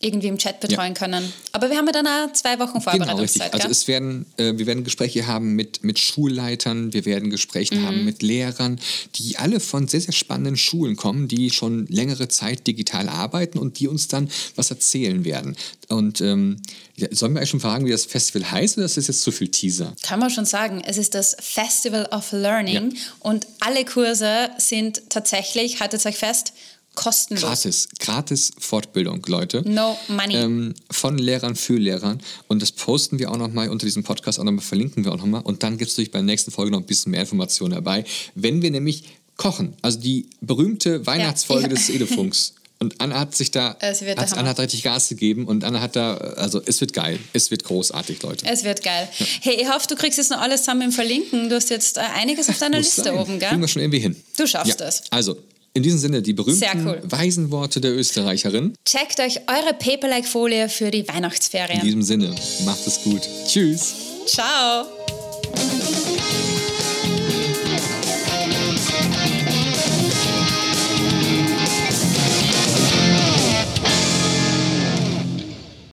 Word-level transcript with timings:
irgendwie 0.01 0.29
im 0.29 0.39
Chat 0.39 0.61
betreuen 0.61 0.95
können. 0.95 1.33
Aber 1.53 1.71
wir 1.71 1.77
haben 1.77 1.87
ja 1.87 1.93
dann 1.93 2.07
auch 2.07 2.33
zwei 2.33 2.59
Wochen 2.61 2.79
Genau, 2.79 2.85
richtig. 2.85 2.85
Vorbereitungszeit. 2.85 3.53
Also 3.55 3.63
gell? 3.65 3.73
es 3.73 3.89
werden, 3.89 4.27
äh, 4.37 4.53
wir 4.57 4.67
werden 4.67 4.85
Gespräche 4.85 5.27
haben 5.27 5.55
mit, 5.55 5.83
mit 5.83 5.99
Schulleitern, 5.99 6.93
wir 6.93 7.05
werden 7.05 7.31
Gespräche 7.31 7.75
Mhm. 7.75 7.87
haben 7.87 8.05
mit 8.05 8.23
Lehrern, 8.23 8.79
die 9.17 9.37
alle 9.39 9.61
von 9.61 9.89
sehr, 9.89 10.01
sehr 10.01 10.13
spannenden 10.13 10.57
Schulen 10.57 10.97
kommen, 10.97 11.27
die 11.29 11.51
schon 11.51 11.87
längere 11.87 12.29
Zeit 12.29 12.67
digital 12.67 13.09
arbeiten 13.09 13.59
und 13.59 13.81
die 13.81 13.89
uns 13.89 14.09
dann 14.09 14.31
was 14.57 14.71
erzählen 14.71 15.25
werden. 15.25 15.57
Und 15.89 16.21
ähm, 16.21 16.61
ja, 16.97 17.09
sollen 17.11 17.33
wir 17.33 17.39
eigentlich 17.41 17.51
schon 17.51 17.61
fragen, 17.61 17.87
wie 17.87 17.91
das 17.91 18.05
Festival 18.05 18.51
heißt 18.51 18.77
oder 18.77 18.87
ist 18.87 18.97
das 18.97 19.07
jetzt 19.09 19.23
zu 19.23 19.33
viel 19.33 19.49
Teaser? 19.49 19.95
Kann 20.03 20.21
man 20.21 20.31
schon 20.31 20.45
sagen, 20.45 20.83
es 20.87 20.97
ist 20.99 21.15
das 21.15 21.37
Festival 21.41 22.07
of 22.13 22.33
Learning 22.33 22.95
und 23.21 23.47
alle 23.61 23.85
Kurse 23.85 24.51
sind 24.59 25.03
tatsächlich, 25.11 25.81
haltet 25.81 26.05
euch 26.07 26.17
fest, 26.17 26.53
kostenlos. 26.99 27.43
Gratis, 27.45 27.89
gratis 27.99 28.51
Fortbildung, 28.59 29.23
Leute. 29.27 29.63
No 29.69 29.97
money. 30.09 30.35
Ähm, 30.37 30.75
von 30.91 31.17
Lehrern 31.19 31.55
für 31.57 31.77
Lehrern. 31.77 32.21
Und 32.49 32.61
das 32.61 32.73
posten 32.73 33.19
wir 33.19 33.31
auch 33.31 33.37
nochmal 33.37 33.69
unter 33.69 33.87
diesem 33.87 34.03
Podcast, 34.03 34.39
auch 34.41 34.45
nochmal 34.45 34.65
verlinken 34.65 35.05
wir 35.05 35.13
auch 35.13 35.19
nochmal. 35.19 35.43
Und 35.43 35.63
dann 35.63 35.79
gibt 35.79 35.91
es 35.91 35.97
natürlich 35.97 36.11
bei 36.11 36.19
der 36.19 36.25
nächsten 36.27 36.51
Folge 36.51 36.73
noch 36.73 36.81
ein 36.81 36.87
bisschen 36.87 37.13
mehr 37.13 37.21
Informationen 37.21 37.75
dabei. 37.75 38.05
Wenn 38.35 38.63
wir 38.63 38.71
nämlich 38.71 39.05
kochen, 39.37 39.75
also 39.83 39.99
die 40.01 40.27
berühmte 40.41 41.07
Weihnachtsfolge 41.07 41.63
Ja. 41.63 41.69
des 41.69 41.89
Edefunks. 41.91 42.55
Und 42.81 43.01
Anna 43.01 43.19
hat 43.19 43.35
sich 43.35 43.51
da, 43.51 43.77
Es 43.81 44.03
wird 44.03 44.19
hat. 44.21 44.33
Anna 44.37 44.51
hat 44.51 44.59
richtig 44.61 44.83
Gas 44.85 45.09
gegeben 45.09 45.47
und 45.47 45.65
Anna 45.65 45.81
hat 45.81 45.97
da, 45.97 46.17
also 46.17 46.61
es 46.65 46.81
wird 46.81 46.93
geil, 46.93 47.19
es 47.33 47.51
wird 47.51 47.65
großartig, 47.65 48.23
Leute. 48.23 48.47
Es 48.47 48.63
wird 48.63 48.83
geil. 48.85 49.09
Hey, 49.41 49.61
ich 49.61 49.69
hoffe, 49.69 49.87
du 49.89 49.97
kriegst 49.97 50.17
jetzt 50.19 50.31
noch 50.31 50.41
alles 50.41 50.61
zusammen 50.63 50.83
im 50.83 50.93
Verlinken. 50.93 51.49
Du 51.49 51.57
hast 51.57 51.71
jetzt 51.71 51.97
äh, 51.97 52.01
einiges 52.15 52.49
auf 52.49 52.59
deiner 52.61 52.79
Liste 52.79 53.03
sein. 53.03 53.15
oben, 53.15 53.39
Kriegen 53.39 53.39
gell? 53.41 53.61
wir 53.61 53.69
schon 53.69 53.83
irgendwie 53.83 53.99
hin. 54.01 54.17
Du 54.37 54.47
schaffst 54.47 54.79
ja. 54.81 54.87
es. 54.87 55.03
Also, 55.11 55.37
in 55.79 55.83
diesem 55.83 55.99
Sinne, 55.99 56.21
die 56.23 56.33
berühmten 56.35 56.87
cool. 56.87 57.01
weisen 57.05 57.51
Worte 57.51 57.81
der 57.81 57.97
Österreicherin. 57.97 58.75
Checkt 58.85 59.19
euch 59.21 59.41
eure 59.49 59.75
Paperlike-Folie 59.79 60.69
für 60.69 60.91
die 60.91 61.01
In 61.01 61.09
Weihnachtsferien. 61.09 61.81
diesem 61.83 62.03
Sinne, 62.03 62.35
macht 62.65 62.87
es 62.87 63.03
gut. 63.03 63.23
Tschüss. 63.47 63.95
Ciao. 64.27 64.98